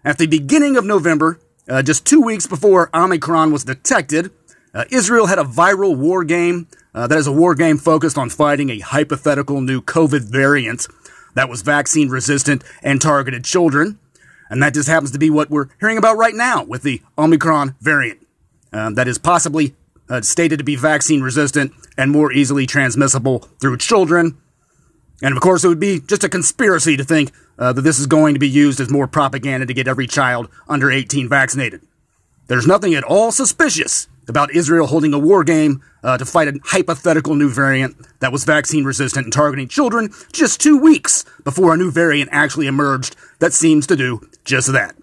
at 0.04 0.18
the 0.18 0.28
beginning 0.28 0.76
of 0.76 0.86
November, 0.86 1.40
uh, 1.70 1.82
just 1.82 2.06
two 2.06 2.22
weeks 2.22 2.48
before 2.48 2.90
Omicron 2.94 3.52
was 3.52 3.64
detected, 3.64 4.32
uh, 4.74 4.86
Israel 4.90 5.28
had 5.28 5.40
a 5.40 5.44
viral 5.44 5.96
war 5.96 6.24
game. 6.24 6.68
Uh, 6.94 7.08
that 7.08 7.18
is 7.18 7.28
a 7.28 7.32
war 7.32 7.56
game 7.56 7.78
focused 7.78 8.18
on 8.18 8.30
fighting 8.30 8.70
a 8.70 8.80
hypothetical 8.80 9.62
new 9.62 9.82
COVID 9.82 10.30
variant 10.30 10.88
that 11.36 11.50
was 11.50 11.62
vaccine 11.62 12.10
resistant 12.10 12.64
and 12.82 13.02
targeted 13.02 13.44
children. 13.44 13.98
And 14.50 14.62
that 14.62 14.74
just 14.74 14.90
happens 14.90 15.12
to 15.12 15.20
be 15.20 15.30
what 15.30 15.50
we're 15.50 15.70
hearing 15.80 15.98
about 15.98 16.18
right 16.18 16.36
now 16.36 16.64
with 16.64 16.84
the 16.84 17.02
Omicron 17.18 17.76
variant. 17.82 18.23
Uh, 18.74 18.90
that 18.92 19.08
is 19.08 19.18
possibly 19.18 19.76
uh, 20.10 20.22
stated 20.22 20.58
to 20.58 20.64
be 20.64 20.76
vaccine 20.76 21.22
resistant 21.22 21.72
and 21.98 22.12
more 22.12 22.32
easily 22.32 22.66
transmissible 22.66 23.40
through 23.60 23.78
children. 23.78 24.38
And 25.22 25.36
of 25.36 25.42
course, 25.42 25.64
it 25.64 25.68
would 25.68 25.80
be 25.80 26.00
just 26.00 26.24
a 26.24 26.30
conspiracy 26.30 26.98
to 26.98 27.04
think 27.04 27.32
uh, 27.58 27.72
that 27.74 27.82
this 27.84 28.00
is 28.00 28.08
going 28.08 28.34
to 28.34 28.40
be 28.40 28.50
used 28.50 28.80
as 28.80 28.90
more 28.90 29.08
propaganda 29.08 29.66
to 29.66 29.74
get 29.74 29.88
every 29.88 30.08
child 30.08 30.50
under 30.68 30.92
18 30.92 31.30
vaccinated. 31.30 31.82
There's 32.48 32.68
nothing 32.68 32.94
at 32.94 33.04
all 33.04 33.32
suspicious 33.32 34.08
about 34.28 34.54
Israel 34.54 34.88
holding 34.88 35.14
a 35.14 35.20
war 35.20 35.44
game 35.44 35.82
uh, 36.04 36.18
to 36.18 36.26
fight 36.26 36.48
a 36.48 36.60
hypothetical 36.66 37.36
new 37.36 37.50
variant 37.50 37.96
that 38.20 38.32
was 38.32 38.44
vaccine 38.44 38.84
resistant 38.84 39.26
and 39.26 39.34
targeting 39.34 39.68
children 39.68 40.14
just 40.32 40.60
two 40.60 40.78
weeks 40.78 41.26
before 41.44 41.74
a 41.74 41.78
new 41.78 41.92
variant 41.92 42.30
actually 42.32 42.68
emerged 42.68 43.16
that 43.40 43.54
seems 43.54 43.88
to 43.88 43.96
do 43.96 44.28
just 44.46 44.72
that. 44.72 44.96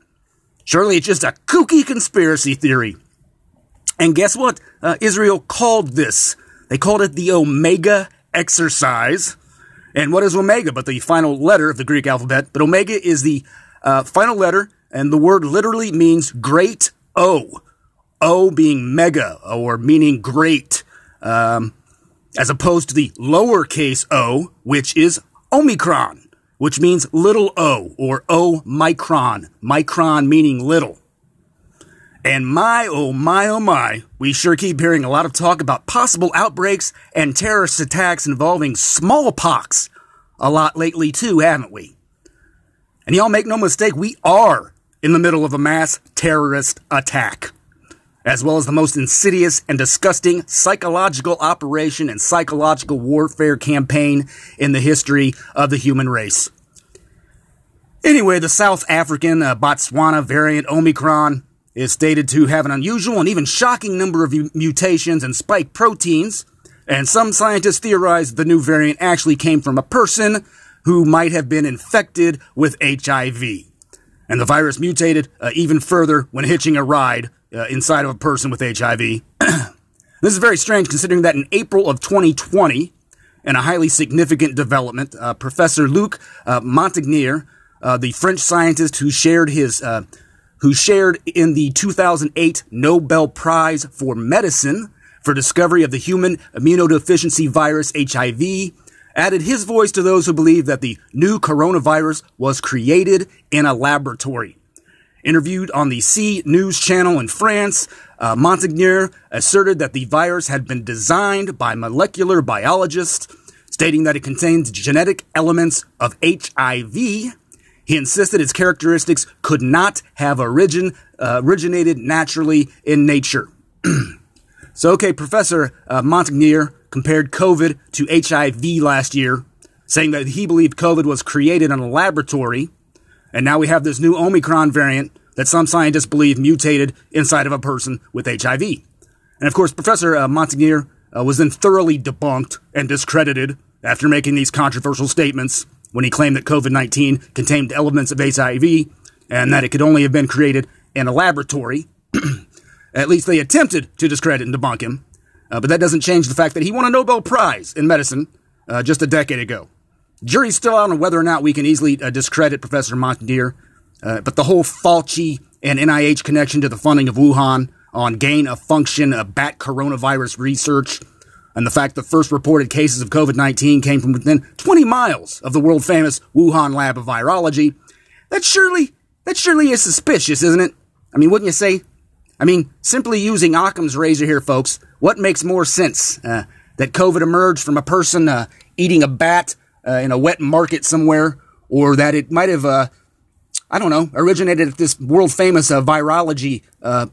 Surely 0.64 0.96
it's 0.96 1.06
just 1.06 1.24
a 1.24 1.34
kooky 1.46 1.86
conspiracy 1.86 2.54
theory. 2.54 2.96
And 4.00 4.14
guess 4.14 4.34
what? 4.34 4.58
Uh, 4.82 4.96
Israel 5.02 5.40
called 5.40 5.88
this. 5.88 6.34
They 6.70 6.78
called 6.78 7.02
it 7.02 7.12
the 7.12 7.30
Omega 7.32 8.08
exercise. 8.32 9.36
And 9.94 10.10
what 10.10 10.22
is 10.22 10.34
Omega 10.34 10.72
but 10.72 10.86
the 10.86 11.00
final 11.00 11.38
letter 11.38 11.68
of 11.68 11.76
the 11.76 11.84
Greek 11.84 12.06
alphabet? 12.06 12.46
But 12.52 12.62
Omega 12.62 12.94
is 12.94 13.22
the 13.22 13.44
uh, 13.82 14.02
final 14.04 14.36
letter, 14.36 14.70
and 14.90 15.12
the 15.12 15.18
word 15.18 15.44
literally 15.44 15.92
means 15.92 16.32
great 16.32 16.92
O. 17.14 17.60
O 18.22 18.50
being 18.50 18.94
mega 18.94 19.38
or 19.46 19.76
meaning 19.76 20.22
great, 20.22 20.82
um, 21.20 21.74
as 22.38 22.48
opposed 22.48 22.88
to 22.88 22.94
the 22.94 23.10
lowercase 23.18 24.06
o, 24.10 24.52
which 24.62 24.96
is 24.96 25.20
Omicron, 25.52 26.28
which 26.56 26.80
means 26.80 27.06
little 27.12 27.52
o 27.56 27.94
or 27.98 28.24
O 28.28 28.62
micron, 28.66 29.48
micron 29.62 30.26
meaning 30.26 30.58
little. 30.58 30.98
And 32.24 32.46
my, 32.46 32.86
oh 32.90 33.14
my, 33.14 33.48
oh 33.48 33.60
my, 33.60 34.02
we 34.18 34.34
sure 34.34 34.54
keep 34.54 34.78
hearing 34.78 35.04
a 35.04 35.10
lot 35.10 35.24
of 35.24 35.32
talk 35.32 35.62
about 35.62 35.86
possible 35.86 36.30
outbreaks 36.34 36.92
and 37.14 37.34
terrorist 37.34 37.80
attacks 37.80 38.26
involving 38.26 38.76
smallpox 38.76 39.88
a 40.38 40.50
lot 40.50 40.76
lately 40.76 41.12
too, 41.12 41.38
haven't 41.38 41.72
we? 41.72 41.96
And 43.06 43.16
y'all 43.16 43.30
make 43.30 43.46
no 43.46 43.56
mistake, 43.56 43.96
we 43.96 44.16
are 44.22 44.74
in 45.02 45.14
the 45.14 45.18
middle 45.18 45.46
of 45.46 45.54
a 45.54 45.58
mass 45.58 45.98
terrorist 46.14 46.80
attack, 46.90 47.52
as 48.26 48.44
well 48.44 48.58
as 48.58 48.66
the 48.66 48.72
most 48.72 48.98
insidious 48.98 49.62
and 49.66 49.78
disgusting 49.78 50.46
psychological 50.46 51.38
operation 51.40 52.10
and 52.10 52.20
psychological 52.20 53.00
warfare 53.00 53.56
campaign 53.56 54.28
in 54.58 54.72
the 54.72 54.80
history 54.80 55.32
of 55.54 55.70
the 55.70 55.78
human 55.78 56.10
race. 56.10 56.50
Anyway, 58.04 58.38
the 58.38 58.48
South 58.48 58.84
African 58.90 59.42
uh, 59.42 59.56
Botswana 59.56 60.22
variant 60.22 60.66
Omicron 60.68 61.44
is 61.80 61.92
stated 61.92 62.28
to 62.28 62.44
have 62.46 62.66
an 62.66 62.70
unusual 62.70 63.18
and 63.18 63.28
even 63.28 63.46
shocking 63.46 63.96
number 63.96 64.22
of 64.22 64.34
mutations 64.54 65.24
and 65.24 65.34
spike 65.34 65.72
proteins, 65.72 66.44
and 66.86 67.08
some 67.08 67.32
scientists 67.32 67.78
theorize 67.78 68.34
the 68.34 68.44
new 68.44 68.60
variant 68.60 68.98
actually 69.00 69.36
came 69.36 69.62
from 69.62 69.78
a 69.78 69.82
person 69.82 70.44
who 70.84 71.06
might 71.06 71.32
have 71.32 71.48
been 71.48 71.64
infected 71.64 72.38
with 72.54 72.76
HIV. 72.82 73.42
And 74.28 74.40
the 74.40 74.44
virus 74.44 74.78
mutated 74.78 75.28
uh, 75.40 75.52
even 75.54 75.80
further 75.80 76.28
when 76.32 76.44
hitching 76.44 76.76
a 76.76 76.84
ride 76.84 77.30
uh, 77.54 77.66
inside 77.68 78.04
of 78.04 78.10
a 78.10 78.18
person 78.18 78.50
with 78.50 78.60
HIV. 78.60 78.98
this 79.40 79.72
is 80.32 80.38
very 80.38 80.58
strange 80.58 80.88
considering 80.88 81.22
that 81.22 81.34
in 81.34 81.46
April 81.50 81.88
of 81.88 82.00
2020, 82.00 82.92
in 83.42 83.56
a 83.56 83.62
highly 83.62 83.88
significant 83.88 84.54
development, 84.54 85.14
uh, 85.18 85.32
Professor 85.32 85.88
Luc 85.88 86.20
uh, 86.44 86.60
Montagnier, 86.60 87.46
uh, 87.80 87.96
the 87.96 88.12
French 88.12 88.40
scientist 88.40 88.96
who 88.98 89.10
shared 89.10 89.48
his 89.48 89.82
uh, 89.82 90.02
who 90.60 90.74
shared 90.74 91.18
in 91.26 91.54
the 91.54 91.70
2008 91.70 92.62
Nobel 92.70 93.28
Prize 93.28 93.86
for 93.86 94.14
Medicine 94.14 94.92
for 95.22 95.34
discovery 95.34 95.82
of 95.82 95.90
the 95.90 95.98
human 95.98 96.36
immunodeficiency 96.54 97.48
virus 97.48 97.92
HIV, 97.94 98.72
added 99.14 99.42
his 99.42 99.64
voice 99.64 99.92
to 99.92 100.02
those 100.02 100.26
who 100.26 100.32
believe 100.32 100.66
that 100.66 100.80
the 100.80 100.98
new 101.12 101.38
coronavirus 101.38 102.22
was 102.38 102.60
created 102.60 103.28
in 103.50 103.66
a 103.66 103.74
laboratory. 103.74 104.56
Interviewed 105.22 105.70
on 105.72 105.90
the 105.90 106.00
C 106.00 106.42
News 106.46 106.80
channel 106.80 107.18
in 107.18 107.28
France, 107.28 107.86
uh, 108.18 108.34
Montagnier 108.34 109.12
asserted 109.30 109.78
that 109.78 109.92
the 109.92 110.06
virus 110.06 110.48
had 110.48 110.66
been 110.66 110.82
designed 110.84 111.58
by 111.58 111.74
molecular 111.74 112.40
biologists, 112.40 113.28
stating 113.70 114.04
that 114.04 114.16
it 114.16 114.22
contains 114.22 114.70
genetic 114.70 115.24
elements 115.34 115.84
of 115.98 116.16
HIV 116.22 117.36
he 117.90 117.96
insisted 117.96 118.40
its 118.40 118.52
characteristics 118.52 119.26
could 119.42 119.60
not 119.60 120.00
have 120.14 120.38
origin, 120.38 120.92
uh, 121.18 121.40
originated 121.42 121.98
naturally 121.98 122.68
in 122.84 123.04
nature. 123.04 123.48
so, 124.74 124.92
okay, 124.92 125.12
Professor 125.12 125.72
uh, 125.88 126.00
Montagnier 126.00 126.72
compared 126.90 127.32
COVID 127.32 127.80
to 127.90 128.06
HIV 128.08 128.80
last 128.80 129.16
year, 129.16 129.44
saying 129.86 130.12
that 130.12 130.28
he 130.28 130.46
believed 130.46 130.76
COVID 130.76 131.04
was 131.04 131.24
created 131.24 131.72
in 131.72 131.80
a 131.80 131.88
laboratory, 131.88 132.68
and 133.32 133.44
now 133.44 133.58
we 133.58 133.66
have 133.66 133.82
this 133.82 133.98
new 133.98 134.16
Omicron 134.16 134.70
variant 134.70 135.10
that 135.34 135.48
some 135.48 135.66
scientists 135.66 136.06
believe 136.06 136.38
mutated 136.38 136.94
inside 137.10 137.48
of 137.48 137.52
a 137.52 137.58
person 137.58 137.98
with 138.12 138.26
HIV. 138.26 138.62
And 138.62 139.48
of 139.48 139.54
course, 139.54 139.72
Professor 139.72 140.14
uh, 140.14 140.28
Montagnier 140.28 140.88
uh, 141.12 141.24
was 141.24 141.38
then 141.38 141.50
thoroughly 141.50 141.98
debunked 141.98 142.60
and 142.72 142.88
discredited 142.88 143.58
after 143.82 144.06
making 144.08 144.36
these 144.36 144.52
controversial 144.52 145.08
statements 145.08 145.66
when 145.92 146.04
he 146.04 146.10
claimed 146.10 146.36
that 146.36 146.44
COVID 146.44 146.70
19 146.70 147.18
contained 147.34 147.72
elements 147.72 148.12
of 148.12 148.18
HIV 148.18 148.86
and 149.30 149.52
that 149.52 149.64
it 149.64 149.70
could 149.70 149.82
only 149.82 150.02
have 150.02 150.12
been 150.12 150.28
created 150.28 150.66
in 150.94 151.06
a 151.06 151.12
laboratory. 151.12 151.86
At 152.94 153.08
least 153.08 153.26
they 153.26 153.38
attempted 153.38 153.96
to 153.98 154.08
discredit 154.08 154.46
and 154.46 154.54
debunk 154.54 154.82
him. 154.82 155.04
Uh, 155.50 155.60
but 155.60 155.70
that 155.70 155.80
doesn't 155.80 156.00
change 156.00 156.28
the 156.28 156.34
fact 156.34 156.54
that 156.54 156.62
he 156.62 156.72
won 156.72 156.84
a 156.84 156.90
Nobel 156.90 157.20
Prize 157.20 157.72
in 157.72 157.86
medicine 157.86 158.28
uh, 158.68 158.82
just 158.82 159.02
a 159.02 159.06
decade 159.06 159.38
ago. 159.38 159.68
Jury's 160.22 160.56
still 160.56 160.76
out 160.76 160.90
on 160.90 160.98
whether 160.98 161.18
or 161.18 161.22
not 161.22 161.42
we 161.42 161.52
can 161.52 161.66
easily 161.66 162.00
uh, 162.00 162.10
discredit 162.10 162.60
Professor 162.60 162.94
Montagnier, 162.94 163.54
uh, 164.02 164.20
but 164.20 164.36
the 164.36 164.44
whole 164.44 164.62
Fauci 164.62 165.40
and 165.62 165.78
NIH 165.78 166.24
connection 166.24 166.60
to 166.60 166.68
the 166.68 166.76
funding 166.76 167.08
of 167.08 167.16
Wuhan 167.16 167.70
on 167.92 168.14
gain 168.14 168.46
of 168.46 168.60
function 168.60 169.10
bat 169.10 169.58
coronavirus 169.58 170.38
research 170.38 171.00
and 171.54 171.66
the 171.66 171.70
fact 171.70 171.94
the 171.94 172.02
first 172.02 172.30
reported 172.32 172.70
cases 172.70 173.02
of 173.02 173.10
COVID 173.10 173.34
19 173.34 173.80
came 173.80 174.00
from 174.00 174.12
within 174.12 174.46
20 174.56 174.84
miles 174.84 175.40
of 175.40 175.52
the 175.52 175.60
world 175.60 175.84
famous 175.84 176.20
Wuhan 176.34 176.74
lab 176.74 176.96
of 176.96 177.06
virology, 177.06 177.74
that 178.30 178.44
surely, 178.44 178.92
that 179.24 179.36
surely 179.36 179.70
is 179.70 179.82
suspicious, 179.82 180.42
isn't 180.42 180.60
it? 180.60 180.72
I 181.14 181.18
mean, 181.18 181.30
wouldn't 181.30 181.46
you 181.46 181.52
say? 181.52 181.82
I 182.38 182.44
mean, 182.44 182.72
simply 182.80 183.20
using 183.20 183.54
Occam's 183.54 183.96
razor 183.96 184.24
here, 184.24 184.40
folks, 184.40 184.80
what 184.98 185.18
makes 185.18 185.44
more 185.44 185.64
sense? 185.64 186.22
Uh, 186.24 186.44
that 186.78 186.92
COVID 186.92 187.20
emerged 187.20 187.62
from 187.62 187.76
a 187.76 187.82
person 187.82 188.26
uh, 188.26 188.46
eating 188.78 189.02
a 189.02 189.08
bat 189.08 189.54
uh, 189.86 189.92
in 189.92 190.12
a 190.12 190.16
wet 190.16 190.40
market 190.40 190.84
somewhere, 190.84 191.38
or 191.68 191.94
that 191.96 192.14
it 192.14 192.30
might 192.30 192.48
have, 192.48 192.64
uh, 192.64 192.86
I 193.70 193.78
don't 193.78 193.90
know, 193.90 194.08
originated 194.14 194.68
at 194.68 194.78
this 194.78 194.98
world 194.98 195.32
famous 195.32 195.70
uh, 195.70 195.82
virology 195.82 196.62
uh, 196.82 197.06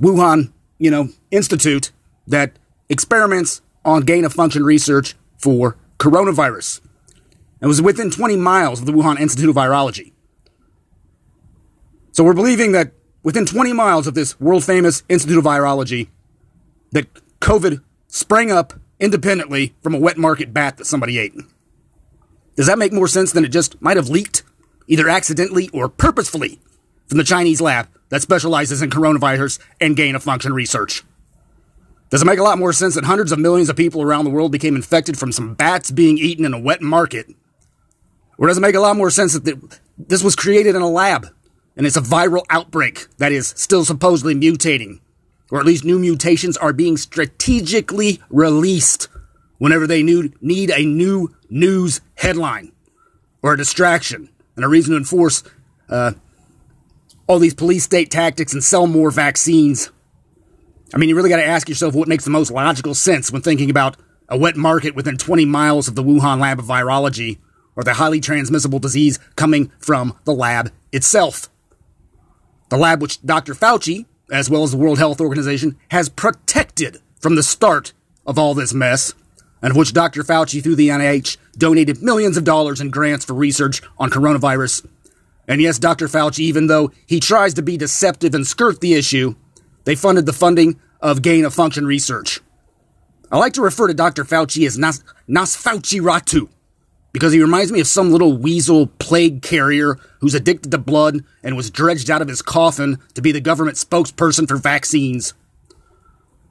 Wuhan, 0.00 0.52
you 0.78 0.90
know, 0.90 1.08
institute 1.32 1.90
that 2.28 2.52
experiments 2.88 3.62
on 3.84 4.02
gain 4.02 4.24
of 4.24 4.32
function 4.32 4.64
research 4.64 5.14
for 5.38 5.76
coronavirus. 5.98 6.80
It 7.60 7.66
was 7.66 7.80
within 7.80 8.10
20 8.10 8.36
miles 8.36 8.80
of 8.80 8.86
the 8.86 8.92
Wuhan 8.92 9.18
Institute 9.18 9.48
of 9.48 9.56
Virology. 9.56 10.12
So 12.12 12.22
we're 12.22 12.34
believing 12.34 12.72
that 12.72 12.92
within 13.22 13.46
20 13.46 13.72
miles 13.72 14.06
of 14.06 14.14
this 14.14 14.38
world 14.38 14.64
famous 14.64 15.02
Institute 15.08 15.38
of 15.38 15.44
Virology, 15.44 16.08
that 16.92 17.06
COVID 17.40 17.82
sprang 18.06 18.50
up 18.50 18.74
independently 19.00 19.74
from 19.82 19.94
a 19.94 19.98
wet 19.98 20.16
market 20.16 20.52
bat 20.52 20.76
that 20.76 20.84
somebody 20.84 21.18
ate. 21.18 21.34
Does 22.56 22.66
that 22.66 22.78
make 22.78 22.92
more 22.92 23.08
sense 23.08 23.32
than 23.32 23.44
it 23.44 23.48
just 23.48 23.80
might 23.82 23.96
have 23.96 24.08
leaked, 24.08 24.44
either 24.86 25.08
accidentally 25.08 25.68
or 25.72 25.88
purposefully, 25.88 26.60
from 27.06 27.18
the 27.18 27.24
Chinese 27.24 27.60
lab 27.60 27.88
that 28.10 28.22
specializes 28.22 28.80
in 28.80 28.90
coronavirus 28.90 29.58
and 29.80 29.96
gain 29.96 30.14
of 30.14 30.22
function 30.22 30.52
research? 30.52 31.02
Does 32.10 32.22
it 32.22 32.26
make 32.26 32.38
a 32.38 32.42
lot 32.42 32.58
more 32.58 32.72
sense 32.72 32.94
that 32.94 33.04
hundreds 33.04 33.32
of 33.32 33.38
millions 33.38 33.68
of 33.68 33.76
people 33.76 34.02
around 34.02 34.24
the 34.24 34.30
world 34.30 34.52
became 34.52 34.76
infected 34.76 35.18
from 35.18 35.32
some 35.32 35.54
bats 35.54 35.90
being 35.90 36.18
eaten 36.18 36.44
in 36.44 36.54
a 36.54 36.58
wet 36.58 36.82
market? 36.82 37.26
Or 38.38 38.48
does 38.48 38.58
it 38.58 38.62
make 38.62 38.74
a 38.74 38.80
lot 38.80 38.96
more 38.96 39.10
sense 39.10 39.32
that 39.32 39.80
this 39.98 40.22
was 40.22 40.36
created 40.36 40.74
in 40.74 40.82
a 40.82 40.88
lab 40.88 41.28
and 41.76 41.86
it's 41.86 41.96
a 41.96 42.02
viral 42.02 42.44
outbreak 42.50 43.06
that 43.18 43.32
is 43.32 43.48
still 43.56 43.84
supposedly 43.84 44.34
mutating? 44.34 45.00
Or 45.50 45.60
at 45.60 45.66
least 45.66 45.84
new 45.84 45.98
mutations 45.98 46.56
are 46.56 46.72
being 46.72 46.96
strategically 46.96 48.20
released 48.28 49.08
whenever 49.58 49.86
they 49.86 50.02
need 50.02 50.70
a 50.70 50.84
new 50.84 51.34
news 51.48 52.00
headline 52.16 52.72
or 53.42 53.54
a 53.54 53.56
distraction 53.56 54.28
and 54.56 54.64
a 54.64 54.68
reason 54.68 54.92
to 54.92 54.98
enforce 54.98 55.42
uh, 55.88 56.12
all 57.26 57.38
these 57.38 57.54
police 57.54 57.84
state 57.84 58.10
tactics 58.10 58.52
and 58.52 58.62
sell 58.62 58.86
more 58.86 59.10
vaccines 59.10 59.90
I 60.92 60.98
mean, 60.98 61.08
you 61.08 61.16
really 61.16 61.30
got 61.30 61.36
to 61.36 61.46
ask 61.46 61.68
yourself 61.68 61.94
what 61.94 62.08
makes 62.08 62.24
the 62.24 62.30
most 62.30 62.50
logical 62.50 62.94
sense 62.94 63.30
when 63.30 63.42
thinking 63.42 63.70
about 63.70 63.96
a 64.28 64.36
wet 64.36 64.56
market 64.56 64.94
within 64.94 65.16
20 65.16 65.44
miles 65.44 65.88
of 65.88 65.94
the 65.94 66.02
Wuhan 66.02 66.40
lab 66.40 66.58
of 66.58 66.66
virology 66.66 67.38
or 67.76 67.82
the 67.82 67.94
highly 67.94 68.20
transmissible 68.20 68.78
disease 68.78 69.18
coming 69.36 69.72
from 69.78 70.16
the 70.24 70.32
lab 70.32 70.72
itself. 70.92 71.48
The 72.68 72.76
lab 72.76 73.02
which 73.02 73.24
Dr. 73.24 73.54
Fauci, 73.54 74.06
as 74.30 74.48
well 74.48 74.62
as 74.62 74.70
the 74.70 74.76
World 74.76 74.98
Health 74.98 75.20
Organization, 75.20 75.76
has 75.90 76.08
protected 76.08 76.98
from 77.20 77.34
the 77.34 77.42
start 77.42 77.92
of 78.26 78.38
all 78.38 78.54
this 78.54 78.72
mess, 78.72 79.14
and 79.60 79.72
of 79.72 79.76
which 79.76 79.92
Dr. 79.92 80.22
Fauci, 80.22 80.62
through 80.62 80.76
the 80.76 80.88
NIH, 80.88 81.36
donated 81.56 82.02
millions 82.02 82.36
of 82.36 82.44
dollars 82.44 82.80
in 82.80 82.90
grants 82.90 83.24
for 83.24 83.34
research 83.34 83.82
on 83.98 84.10
coronavirus. 84.10 84.86
And 85.46 85.60
yes, 85.60 85.78
Dr. 85.78 86.06
Fauci, 86.06 86.40
even 86.40 86.68
though 86.68 86.90
he 87.06 87.20
tries 87.20 87.54
to 87.54 87.62
be 87.62 87.76
deceptive 87.76 88.34
and 88.34 88.46
skirt 88.46 88.80
the 88.80 88.94
issue, 88.94 89.34
they 89.84 89.94
funded 89.94 90.26
the 90.26 90.32
funding 90.32 90.80
of 91.00 91.22
gain 91.22 91.44
of 91.44 91.54
function 91.54 91.86
research. 91.86 92.40
I 93.30 93.38
like 93.38 93.54
to 93.54 93.62
refer 93.62 93.88
to 93.88 93.94
Dr. 93.94 94.24
Fauci 94.24 94.66
as 94.66 94.78
Nas, 94.78 95.02
Nas 95.26 95.56
Fauci 95.56 96.00
Ratu 96.00 96.48
because 97.14 97.32
he 97.32 97.40
reminds 97.40 97.70
me 97.70 97.78
of 97.78 97.86
some 97.86 98.10
little 98.10 98.36
weasel 98.36 98.88
plague 98.98 99.40
carrier 99.40 99.96
who's 100.18 100.34
addicted 100.34 100.72
to 100.72 100.78
blood 100.78 101.24
and 101.44 101.56
was 101.56 101.70
dredged 101.70 102.10
out 102.10 102.20
of 102.20 102.26
his 102.26 102.42
coffin 102.42 102.98
to 103.14 103.22
be 103.22 103.30
the 103.30 103.40
government 103.40 103.76
spokesperson 103.76 104.48
for 104.48 104.56
vaccines. 104.56 105.32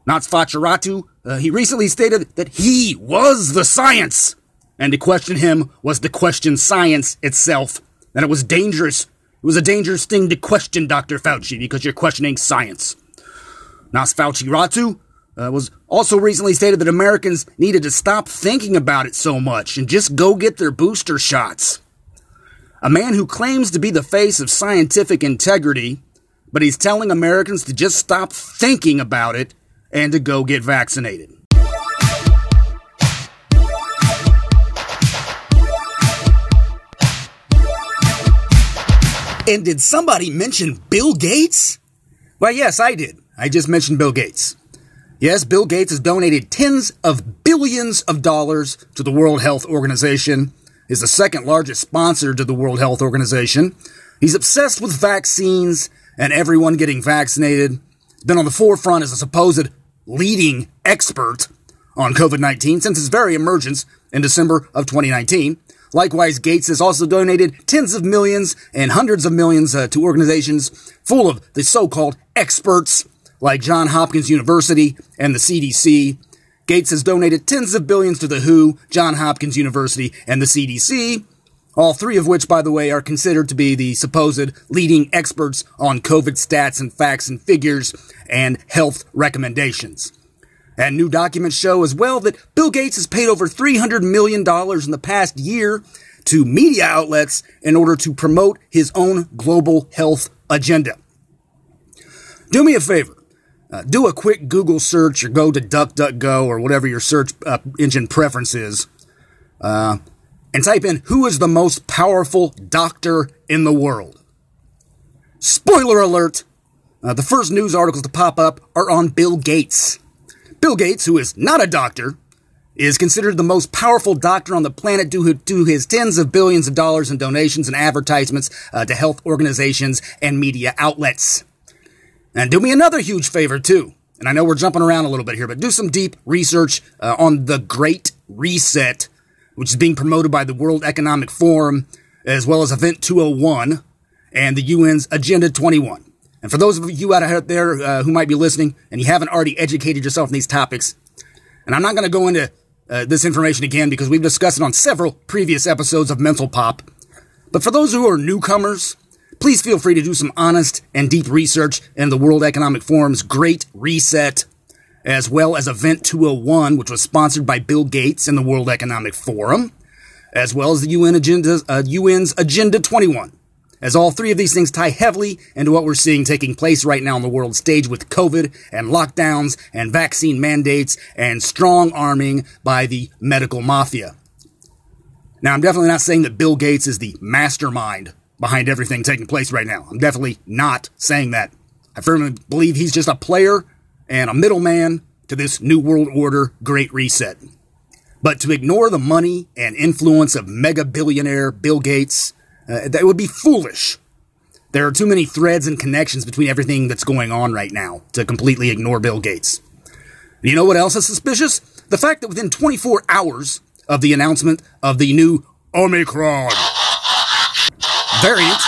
Nas 0.07 0.25
Fauci 0.25 0.55
Ratu, 0.55 1.03
uh, 1.25 1.37
he 1.37 1.49
recently 1.49 1.89
stated 1.89 2.33
that 2.37 2.47
he 2.47 2.95
was 2.95 3.51
the 3.53 3.65
science, 3.65 4.37
and 4.79 4.93
to 4.93 4.97
question 4.97 5.35
him 5.35 5.69
was 5.81 5.99
to 5.99 6.07
question 6.07 6.55
science 6.55 7.17
itself, 7.21 7.81
and 8.15 8.23
it 8.23 8.29
was 8.29 8.43
dangerous. 8.43 9.03
It 9.03 9.45
was 9.45 9.57
a 9.57 9.61
dangerous 9.61 10.05
thing 10.05 10.29
to 10.29 10.37
question 10.37 10.87
Dr. 10.87 11.19
Fauci 11.19 11.59
because 11.59 11.83
you're 11.83 11.93
questioning 11.93 12.37
science. 12.37 12.95
Nas 13.93 14.11
Fauci 14.11 14.47
Ratu 14.47 14.99
uh, 15.37 15.51
was 15.51 15.69
also 15.87 16.17
recently 16.17 16.53
stated 16.53 16.79
that 16.79 16.87
Americans 16.87 17.45
needed 17.59 17.83
to 17.83 17.91
stop 17.91 18.27
thinking 18.27 18.75
about 18.75 19.05
it 19.05 19.13
so 19.13 19.39
much 19.39 19.77
and 19.77 19.87
just 19.87 20.15
go 20.15 20.33
get 20.33 20.57
their 20.57 20.71
booster 20.71 21.19
shots. 21.19 21.79
A 22.81 22.89
man 22.89 23.13
who 23.13 23.27
claims 23.27 23.69
to 23.71 23.79
be 23.79 23.91
the 23.91 24.01
face 24.01 24.39
of 24.39 24.49
scientific 24.49 25.23
integrity, 25.23 26.01
but 26.51 26.63
he's 26.63 26.77
telling 26.77 27.11
Americans 27.11 27.63
to 27.65 27.73
just 27.73 27.97
stop 27.97 28.33
thinking 28.33 28.99
about 28.99 29.35
it 29.35 29.53
and 29.91 30.11
to 30.11 30.19
go 30.19 30.43
get 30.43 30.63
vaccinated. 30.63 31.29
And 39.45 39.63
did 39.63 39.81
somebody 39.81 40.31
mention 40.31 40.81
Bill 40.89 41.13
Gates? 41.13 41.77
Well, 42.39 42.53
yes, 42.53 42.79
I 42.79 42.95
did. 42.95 43.22
I 43.37 43.49
just 43.49 43.67
mentioned 43.67 43.97
Bill 43.97 44.11
Gates. 44.11 44.55
Yes, 45.19 45.43
Bill 45.43 45.65
Gates 45.65 45.91
has 45.91 45.99
donated 45.99 46.51
tens 46.51 46.91
of 47.03 47.43
billions 47.43 48.01
of 48.03 48.21
dollars 48.21 48.77
to 48.95 49.01
the 49.01 49.11
World 49.11 49.41
Health 49.41 49.65
Organization, 49.65 50.53
is 50.87 51.01
the 51.01 51.07
second 51.07 51.45
largest 51.45 51.81
sponsor 51.81 52.35
to 52.35 52.45
the 52.45 52.53
World 52.53 52.79
Health 52.79 53.01
Organization. 53.01 53.75
He's 54.19 54.35
obsessed 54.35 54.81
with 54.81 54.99
vaccines 54.99 55.89
and 56.17 56.31
everyone 56.31 56.77
getting 56.77 57.01
vaccinated. 57.01 57.79
Been 58.25 58.37
on 58.37 58.45
the 58.45 58.51
forefront 58.51 59.03
as 59.03 59.11
a 59.11 59.15
supposed 59.15 59.69
leading 60.05 60.69
expert 60.85 61.47
on 61.95 62.13
COVID 62.13 62.39
19 62.39 62.81
since 62.81 62.99
its 62.99 63.07
very 63.07 63.33
emergence 63.33 63.85
in 64.11 64.21
December 64.21 64.69
of 64.75 64.85
2019. 64.85 65.57
Likewise, 65.93 66.39
Gates 66.39 66.67
has 66.67 66.81
also 66.81 67.05
donated 67.05 67.55
tens 67.65 67.93
of 67.93 68.03
millions 68.03 68.55
and 68.73 68.91
hundreds 68.91 69.25
of 69.25 69.33
millions 69.33 69.75
uh, 69.75 69.87
to 69.87 70.03
organizations 70.03 70.91
full 71.03 71.29
of 71.29 71.53
the 71.53 71.63
so-called 71.63 72.17
experts 72.35 73.07
like 73.43 73.61
John 73.61 73.87
Hopkins 73.87 74.29
University 74.29 74.95
and 75.19 75.35
the 75.35 75.39
CDC. 75.39 76.17
Gates 76.65 76.91
has 76.91 77.03
donated 77.03 77.45
tens 77.45 77.75
of 77.75 77.85
billions 77.85 78.17
to 78.19 78.27
the 78.27 78.39
WHO, 78.39 78.79
John 78.89 79.15
Hopkins 79.15 79.57
University, 79.57 80.13
and 80.25 80.41
the 80.41 80.45
CDC, 80.45 81.25
all 81.75 81.93
three 81.93 82.15
of 82.15 82.25
which, 82.25 82.47
by 82.47 82.61
the 82.61 82.71
way, 82.71 82.89
are 82.89 83.01
considered 83.01 83.49
to 83.49 83.55
be 83.55 83.75
the 83.75 83.95
supposed 83.95 84.53
leading 84.69 85.09
experts 85.11 85.65
on 85.77 85.99
COVID 85.99 86.35
stats 86.35 86.79
and 86.79 86.93
facts 86.93 87.27
and 87.27 87.41
figures 87.41 87.93
and 88.29 88.59
health 88.69 89.03
recommendations. 89.13 90.13
And 90.77 90.95
new 90.95 91.09
documents 91.09 91.57
show 91.57 91.83
as 91.83 91.93
well 91.93 92.21
that 92.21 92.37
Bill 92.55 92.71
Gates 92.71 92.95
has 92.95 93.07
paid 93.07 93.27
over 93.27 93.47
$300 93.47 94.09
million 94.09 94.39
in 94.39 94.91
the 94.91 95.01
past 95.03 95.37
year 95.37 95.83
to 96.25 96.45
media 96.45 96.85
outlets 96.85 97.43
in 97.61 97.75
order 97.75 97.97
to 97.97 98.13
promote 98.13 98.57
his 98.69 98.89
own 98.95 99.27
global 99.35 99.89
health 99.93 100.29
agenda. 100.49 100.95
Do 102.49 102.63
me 102.63 102.75
a 102.75 102.79
favor. 102.79 103.17
Uh, 103.73 103.81
do 103.81 104.05
a 104.05 104.13
quick 104.13 104.47
Google 104.47 104.79
search 104.79 105.23
or 105.23 105.29
go 105.29 105.51
to 105.51 105.59
DuckDuckGo 105.59 106.45
or 106.45 106.59
whatever 106.59 106.85
your 106.85 106.99
search 106.99 107.31
uh, 107.43 107.57
engine 107.79 108.05
preference 108.05 108.53
is 108.53 108.85
uh, 109.61 109.97
and 110.53 110.63
type 110.63 110.85
in 110.85 111.01
who 111.05 111.25
is 111.25 111.39
the 111.39 111.47
most 111.47 111.87
powerful 111.87 112.49
doctor 112.49 113.29
in 113.49 113.63
the 113.63 113.73
world. 113.73 114.21
Spoiler 115.39 115.99
alert! 115.99 116.43
Uh, 117.01 117.15
the 117.15 117.23
first 117.23 117.51
news 117.51 117.73
articles 117.73 118.03
to 118.03 118.09
pop 118.09 118.37
up 118.37 118.61
are 118.75 118.91
on 118.91 119.07
Bill 119.07 119.37
Gates. 119.37 119.97
Bill 120.61 120.75
Gates, 120.75 121.05
who 121.05 121.17
is 121.17 121.35
not 121.35 121.61
a 121.61 121.67
doctor, 121.67 122.15
is 122.75 122.99
considered 122.99 123.37
the 123.37 123.43
most 123.43 123.71
powerful 123.71 124.13
doctor 124.13 124.55
on 124.55 124.61
the 124.61 124.69
planet 124.69 125.09
due 125.09 125.33
to 125.33 125.65
his 125.65 125.87
tens 125.87 126.19
of 126.19 126.31
billions 126.31 126.67
of 126.67 126.75
dollars 126.75 127.09
in 127.09 127.17
donations 127.17 127.67
and 127.67 127.75
advertisements 127.75 128.51
uh, 128.71 128.85
to 128.85 128.93
health 128.93 129.19
organizations 129.25 129.99
and 130.21 130.39
media 130.39 130.75
outlets. 130.77 131.43
And 132.35 132.49
do 132.49 132.59
me 132.59 132.71
another 132.71 132.99
huge 132.99 133.29
favor, 133.29 133.59
too. 133.59 133.93
And 134.19 134.29
I 134.29 134.31
know 134.31 134.43
we're 134.43 134.55
jumping 134.55 134.81
around 134.81 135.05
a 135.05 135.09
little 135.09 135.25
bit 135.25 135.35
here, 135.35 135.47
but 135.47 135.59
do 135.59 135.71
some 135.71 135.89
deep 135.89 136.15
research 136.25 136.81
uh, 136.99 137.15
on 137.19 137.45
the 137.45 137.59
Great 137.59 138.11
Reset, 138.29 139.07
which 139.55 139.69
is 139.69 139.75
being 139.75 139.95
promoted 139.95 140.31
by 140.31 140.43
the 140.43 140.53
World 140.53 140.83
Economic 140.83 141.29
Forum, 141.29 141.87
as 142.25 142.47
well 142.47 142.61
as 142.61 142.71
Event 142.71 143.01
201 143.01 143.83
and 144.31 144.55
the 144.55 144.73
UN's 144.73 145.07
Agenda 145.11 145.49
21. 145.49 146.11
And 146.41 146.51
for 146.51 146.57
those 146.57 146.77
of 146.77 146.89
you 146.91 147.13
out 147.13 147.47
there 147.47 147.81
uh, 147.81 148.03
who 148.03 148.11
might 148.11 148.27
be 148.27 148.35
listening 148.35 148.75
and 148.91 148.99
you 148.99 149.07
haven't 149.07 149.29
already 149.29 149.57
educated 149.57 150.03
yourself 150.03 150.29
in 150.29 150.33
these 150.33 150.47
topics, 150.47 150.95
and 151.65 151.75
I'm 151.75 151.81
not 151.81 151.95
going 151.95 152.03
to 152.03 152.09
go 152.09 152.27
into 152.27 152.51
uh, 152.89 153.05
this 153.05 153.25
information 153.25 153.63
again 153.63 153.89
because 153.89 154.09
we've 154.09 154.21
discussed 154.21 154.57
it 154.57 154.63
on 154.63 154.73
several 154.73 155.13
previous 155.27 155.65
episodes 155.65 156.11
of 156.11 156.19
Mental 156.19 156.47
Pop. 156.47 156.81
But 157.51 157.63
for 157.63 157.71
those 157.71 157.93
who 157.93 158.07
are 158.09 158.17
newcomers, 158.17 158.97
please 159.43 159.61
feel 159.61 159.77
free 159.77 159.93
to 159.93 160.01
do 160.01 160.13
some 160.13 160.31
honest 160.37 160.81
and 160.93 161.09
deep 161.09 161.27
research 161.27 161.81
in 161.97 162.07
the 162.07 162.17
World 162.17 162.43
Economic 162.43 162.81
Forum's 162.81 163.21
Great 163.21 163.65
Reset, 163.73 164.45
as 165.03 165.29
well 165.29 165.57
as 165.57 165.67
Event 165.67 166.05
201, 166.05 166.77
which 166.77 166.89
was 166.89 167.01
sponsored 167.01 167.45
by 167.45 167.59
Bill 167.59 167.83
Gates 167.83 168.29
and 168.29 168.37
the 168.37 168.41
World 168.41 168.69
Economic 168.69 169.13
Forum, 169.13 169.73
as 170.31 170.53
well 170.53 170.71
as 170.71 170.79
the 170.79 170.91
UN 170.91 171.15
agenda, 171.15 171.59
uh, 171.67 171.83
UN's 171.85 172.33
Agenda 172.37 172.79
21 172.79 173.33
as 173.81 173.97
all 173.97 174.11
three 174.11 174.31
of 174.31 174.37
these 174.37 174.53
things 174.53 174.71
tie 174.71 174.91
heavily 174.91 175.37
into 175.57 175.73
what 175.73 175.83
we're 175.83 175.93
seeing 175.93 176.23
taking 176.23 176.55
place 176.55 176.85
right 176.85 177.03
now 177.03 177.15
on 177.15 177.21
the 177.21 177.27
world 177.27 177.53
stage 177.53 177.85
with 177.85 178.07
COVID 178.07 178.55
and 178.71 178.87
lockdowns 178.87 179.57
and 179.73 179.91
vaccine 179.91 180.39
mandates 180.39 180.95
and 181.17 181.43
strong 181.43 181.91
arming 181.91 182.45
by 182.63 182.85
the 182.85 183.09
medical 183.19 183.61
mafia. 183.61 184.15
Now, 185.41 185.53
I'm 185.53 185.59
definitely 185.59 185.89
not 185.89 185.99
saying 185.99 186.21
that 186.21 186.37
Bill 186.37 186.55
Gates 186.55 186.87
is 186.87 186.99
the 186.99 187.17
mastermind 187.19 188.13
behind 188.43 188.67
everything 188.67 189.03
taking 189.03 189.25
place 189.25 189.53
right 189.53 189.65
now. 189.65 189.87
I'm 189.89 189.99
definitely 189.99 190.37
not 190.45 190.89
saying 190.97 191.31
that. 191.31 191.53
I 191.95 192.01
firmly 192.01 192.35
believe 192.49 192.75
he's 192.75 192.91
just 192.91 193.07
a 193.07 193.15
player 193.15 193.63
and 194.09 194.29
a 194.29 194.33
middleman 194.33 195.01
to 195.29 195.37
this 195.37 195.61
New 195.61 195.79
World 195.79 196.09
Order 196.13 196.51
Great 196.61 196.93
Reset. 196.93 197.37
But 198.21 198.41
to 198.41 198.51
ignore 198.51 198.89
the 198.89 198.99
money 198.99 199.47
and 199.55 199.77
influence 199.77 200.35
of 200.35 200.49
mega 200.49 200.83
billionaire 200.83 201.53
Bill 201.53 201.79
Gates, 201.79 202.33
uh, 202.67 202.89
that 202.89 203.05
would 203.05 203.15
be 203.15 203.27
foolish. 203.27 203.97
There 204.73 204.85
are 204.85 204.91
too 204.91 205.07
many 205.07 205.23
threads 205.23 205.65
and 205.65 205.79
connections 205.79 206.25
between 206.25 206.49
everything 206.49 206.89
that's 206.89 207.05
going 207.05 207.31
on 207.31 207.53
right 207.53 207.71
now 207.71 208.01
to 208.11 208.25
completely 208.25 208.71
ignore 208.71 208.99
Bill 208.99 209.21
Gates. 209.21 209.61
You 210.41 210.53
know 210.53 210.65
what 210.65 210.75
else 210.75 210.97
is 210.97 211.05
suspicious? 211.05 211.59
The 211.87 211.97
fact 211.97 212.19
that 212.19 212.27
within 212.27 212.49
24 212.49 213.03
hours 213.07 213.61
of 213.87 214.01
the 214.01 214.11
announcement 214.11 214.61
of 214.81 214.97
the 214.97 215.13
new 215.13 215.45
Omicron 215.73 216.51
variant, 218.23 218.61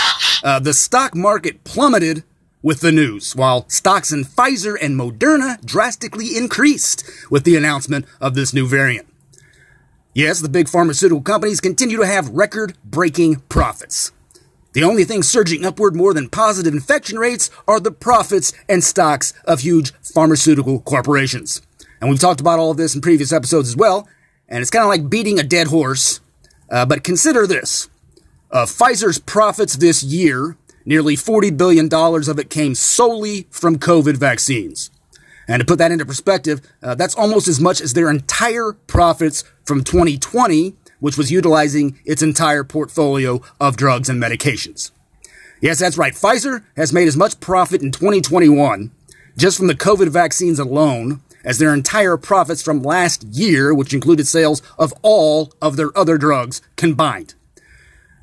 uh, 0.44 0.58
the 0.58 0.74
stock 0.74 1.14
market 1.14 1.64
plummeted 1.64 2.22
with 2.62 2.80
the 2.80 2.92
news, 2.92 3.34
while 3.34 3.66
stocks 3.70 4.12
in 4.12 4.22
Pfizer 4.22 4.76
and 4.78 5.00
Moderna 5.00 5.64
drastically 5.64 6.36
increased 6.36 7.08
with 7.30 7.44
the 7.44 7.56
announcement 7.56 8.04
of 8.20 8.34
this 8.34 8.52
new 8.52 8.68
variant. 8.68 9.08
Yes, 10.12 10.40
the 10.40 10.50
big 10.50 10.68
pharmaceutical 10.68 11.22
companies 11.22 11.62
continue 11.62 11.96
to 11.96 12.06
have 12.06 12.28
record 12.28 12.76
breaking 12.84 13.36
profits. 13.48 14.12
The 14.74 14.82
only 14.82 15.04
thing 15.04 15.22
surging 15.22 15.64
upward 15.64 15.96
more 15.96 16.12
than 16.12 16.28
positive 16.28 16.74
infection 16.74 17.18
rates 17.18 17.48
are 17.66 17.80
the 17.80 17.90
profits 17.90 18.52
and 18.68 18.84
stocks 18.84 19.32
of 19.46 19.60
huge 19.60 19.94
pharmaceutical 20.02 20.80
corporations. 20.80 21.62
And 22.02 22.10
we've 22.10 22.20
talked 22.20 22.42
about 22.42 22.58
all 22.58 22.72
of 22.72 22.76
this 22.76 22.94
in 22.94 23.00
previous 23.00 23.32
episodes 23.32 23.70
as 23.70 23.76
well, 23.76 24.06
and 24.50 24.60
it's 24.60 24.70
kind 24.70 24.82
of 24.82 24.90
like 24.90 25.08
beating 25.08 25.40
a 25.40 25.42
dead 25.42 25.68
horse. 25.68 26.20
Uh, 26.70 26.84
but 26.84 27.04
consider 27.04 27.46
this 27.46 27.88
of 28.50 28.70
Pfizer's 28.70 29.18
profits 29.18 29.76
this 29.76 30.02
year, 30.02 30.56
nearly 30.84 31.16
$40 31.16 31.56
billion 31.56 31.92
of 31.92 32.38
it 32.38 32.50
came 32.50 32.74
solely 32.74 33.46
from 33.50 33.78
COVID 33.78 34.16
vaccines. 34.16 34.90
And 35.48 35.60
to 35.60 35.66
put 35.66 35.78
that 35.78 35.92
into 35.92 36.04
perspective, 36.04 36.60
uh, 36.82 36.94
that's 36.94 37.14
almost 37.14 37.48
as 37.48 37.60
much 37.60 37.80
as 37.80 37.92
their 37.92 38.10
entire 38.10 38.72
profits 38.72 39.44
from 39.64 39.84
2020, 39.84 40.74
which 40.98 41.16
was 41.16 41.30
utilizing 41.30 41.98
its 42.04 42.22
entire 42.22 42.64
portfolio 42.64 43.40
of 43.60 43.76
drugs 43.76 44.08
and 44.08 44.22
medications. 44.22 44.90
Yes, 45.60 45.78
that's 45.78 45.98
right. 45.98 46.12
Pfizer 46.12 46.64
has 46.76 46.92
made 46.92 47.08
as 47.08 47.16
much 47.16 47.40
profit 47.40 47.82
in 47.82 47.90
2021 47.90 48.90
just 49.36 49.56
from 49.58 49.66
the 49.66 49.74
COVID 49.74 50.08
vaccines 50.08 50.58
alone 50.58 51.20
as 51.44 51.58
their 51.58 51.72
entire 51.72 52.16
profits 52.16 52.62
from 52.62 52.82
last 52.82 53.22
year, 53.24 53.72
which 53.72 53.94
included 53.94 54.26
sales 54.26 54.62
of 54.78 54.92
all 55.02 55.52
of 55.62 55.76
their 55.76 55.96
other 55.96 56.18
drugs 56.18 56.60
combined. 56.76 57.34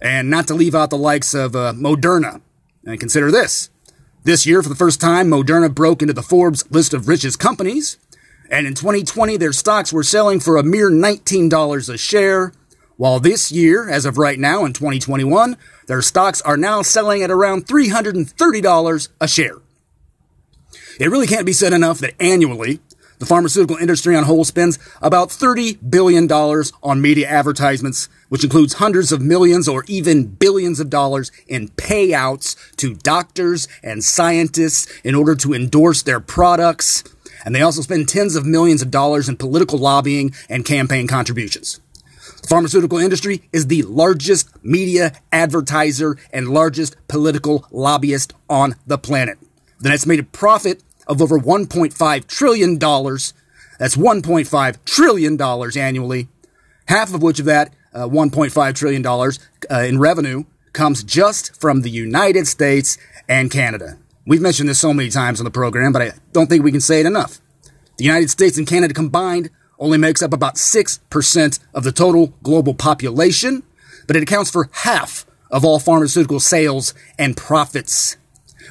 And 0.03 0.29
not 0.29 0.47
to 0.47 0.53
leave 0.53 0.75
out 0.75 0.89
the 0.89 0.97
likes 0.97 1.33
of 1.33 1.55
uh, 1.55 1.71
Moderna. 1.73 2.41
And 2.85 2.99
consider 2.99 3.31
this 3.31 3.69
This 4.23 4.45
year, 4.45 4.61
for 4.61 4.69
the 4.69 4.75
first 4.75 4.99
time, 4.99 5.29
Moderna 5.29 5.73
broke 5.73 6.01
into 6.01 6.13
the 6.13 6.21
Forbes 6.21 6.69
list 6.69 6.93
of 6.93 7.07
richest 7.07 7.39
companies. 7.39 7.97
And 8.51 8.67
in 8.67 8.75
2020, 8.75 9.37
their 9.37 9.53
stocks 9.53 9.93
were 9.93 10.03
selling 10.03 10.41
for 10.41 10.57
a 10.57 10.63
mere 10.63 10.91
$19 10.91 11.93
a 11.93 11.97
share. 11.97 12.51
While 12.97 13.21
this 13.21 13.51
year, 13.51 13.89
as 13.89 14.05
of 14.05 14.17
right 14.17 14.37
now 14.37 14.65
in 14.65 14.73
2021, 14.73 15.57
their 15.87 16.01
stocks 16.01 16.41
are 16.41 16.57
now 16.57 16.81
selling 16.81 17.23
at 17.23 17.31
around 17.31 17.65
$330 17.65 19.07
a 19.19 19.27
share. 19.27 19.57
It 20.99 21.09
really 21.09 21.27
can't 21.27 21.45
be 21.45 21.53
said 21.53 21.73
enough 21.73 21.99
that 21.99 22.13
annually, 22.19 22.81
the 23.23 23.29
pharmaceutical 23.29 23.77
industry 23.77 24.17
on 24.17 24.25
whole 24.25 24.43
spends 24.43 24.77
about 25.01 25.29
$30 25.29 25.89
billion 25.89 26.29
on 26.29 27.01
media 27.01 27.25
advertisements, 27.25 28.09
which 28.27 28.43
includes 28.43 28.73
hundreds 28.73 29.13
of 29.13 29.21
millions 29.21 29.65
or 29.65 29.85
even 29.87 30.25
billions 30.25 30.81
of 30.81 30.89
dollars 30.89 31.31
in 31.47 31.69
payouts 31.69 32.75
to 32.75 32.95
doctors 32.95 33.69
and 33.81 34.03
scientists 34.03 34.91
in 35.05 35.15
order 35.15 35.35
to 35.35 35.53
endorse 35.53 36.03
their 36.03 36.19
products. 36.19 37.05
And 37.45 37.55
they 37.55 37.61
also 37.61 37.81
spend 37.81 38.09
tens 38.09 38.35
of 38.35 38.45
millions 38.45 38.81
of 38.81 38.91
dollars 38.91 39.29
in 39.29 39.37
political 39.37 39.79
lobbying 39.79 40.33
and 40.49 40.65
campaign 40.65 41.07
contributions. 41.07 41.79
The 42.41 42.47
pharmaceutical 42.49 42.97
industry 42.97 43.43
is 43.53 43.67
the 43.67 43.83
largest 43.83 44.49
media 44.65 45.13
advertiser 45.31 46.17
and 46.33 46.49
largest 46.49 46.97
political 47.07 47.65
lobbyist 47.71 48.33
on 48.49 48.75
the 48.85 48.97
planet. 48.97 49.37
The 49.79 49.91
estimated 49.91 50.33
profit 50.33 50.83
of 51.07 51.21
over 51.21 51.39
$1.5 51.39 52.27
trillion. 52.27 52.79
That's 52.79 53.95
$1.5 53.95 54.85
trillion 54.85 55.41
annually. 55.77 56.27
Half 56.87 57.13
of 57.13 57.21
which 57.21 57.39
of 57.39 57.45
that 57.45 57.73
uh, 57.93 58.07
$1.5 58.07 58.75
trillion 58.75 59.05
uh, 59.05 59.87
in 59.87 59.99
revenue 59.99 60.43
comes 60.73 61.03
just 61.03 61.59
from 61.59 61.81
the 61.81 61.89
United 61.89 62.47
States 62.47 62.97
and 63.29 63.51
Canada. 63.51 63.97
We've 64.25 64.41
mentioned 64.41 64.69
this 64.69 64.79
so 64.79 64.93
many 64.93 65.09
times 65.09 65.39
on 65.39 65.43
the 65.43 65.51
program, 65.51 65.91
but 65.91 66.01
I 66.01 66.11
don't 66.31 66.47
think 66.47 66.63
we 66.63 66.71
can 66.71 66.81
say 66.81 66.99
it 66.99 67.05
enough. 67.05 67.39
The 67.97 68.05
United 68.05 68.29
States 68.29 68.57
and 68.57 68.65
Canada 68.65 68.93
combined 68.93 69.49
only 69.77 69.97
makes 69.97 70.21
up 70.21 70.33
about 70.33 70.55
6% 70.55 71.59
of 71.73 71.83
the 71.83 71.91
total 71.91 72.27
global 72.41 72.73
population, 72.73 73.63
but 74.07 74.15
it 74.15 74.23
accounts 74.23 74.49
for 74.49 74.69
half 74.71 75.25
of 75.51 75.63
all 75.63 75.79
pharmaceutical 75.79 76.39
sales 76.39 76.93
and 77.19 77.37
profits. 77.37 78.17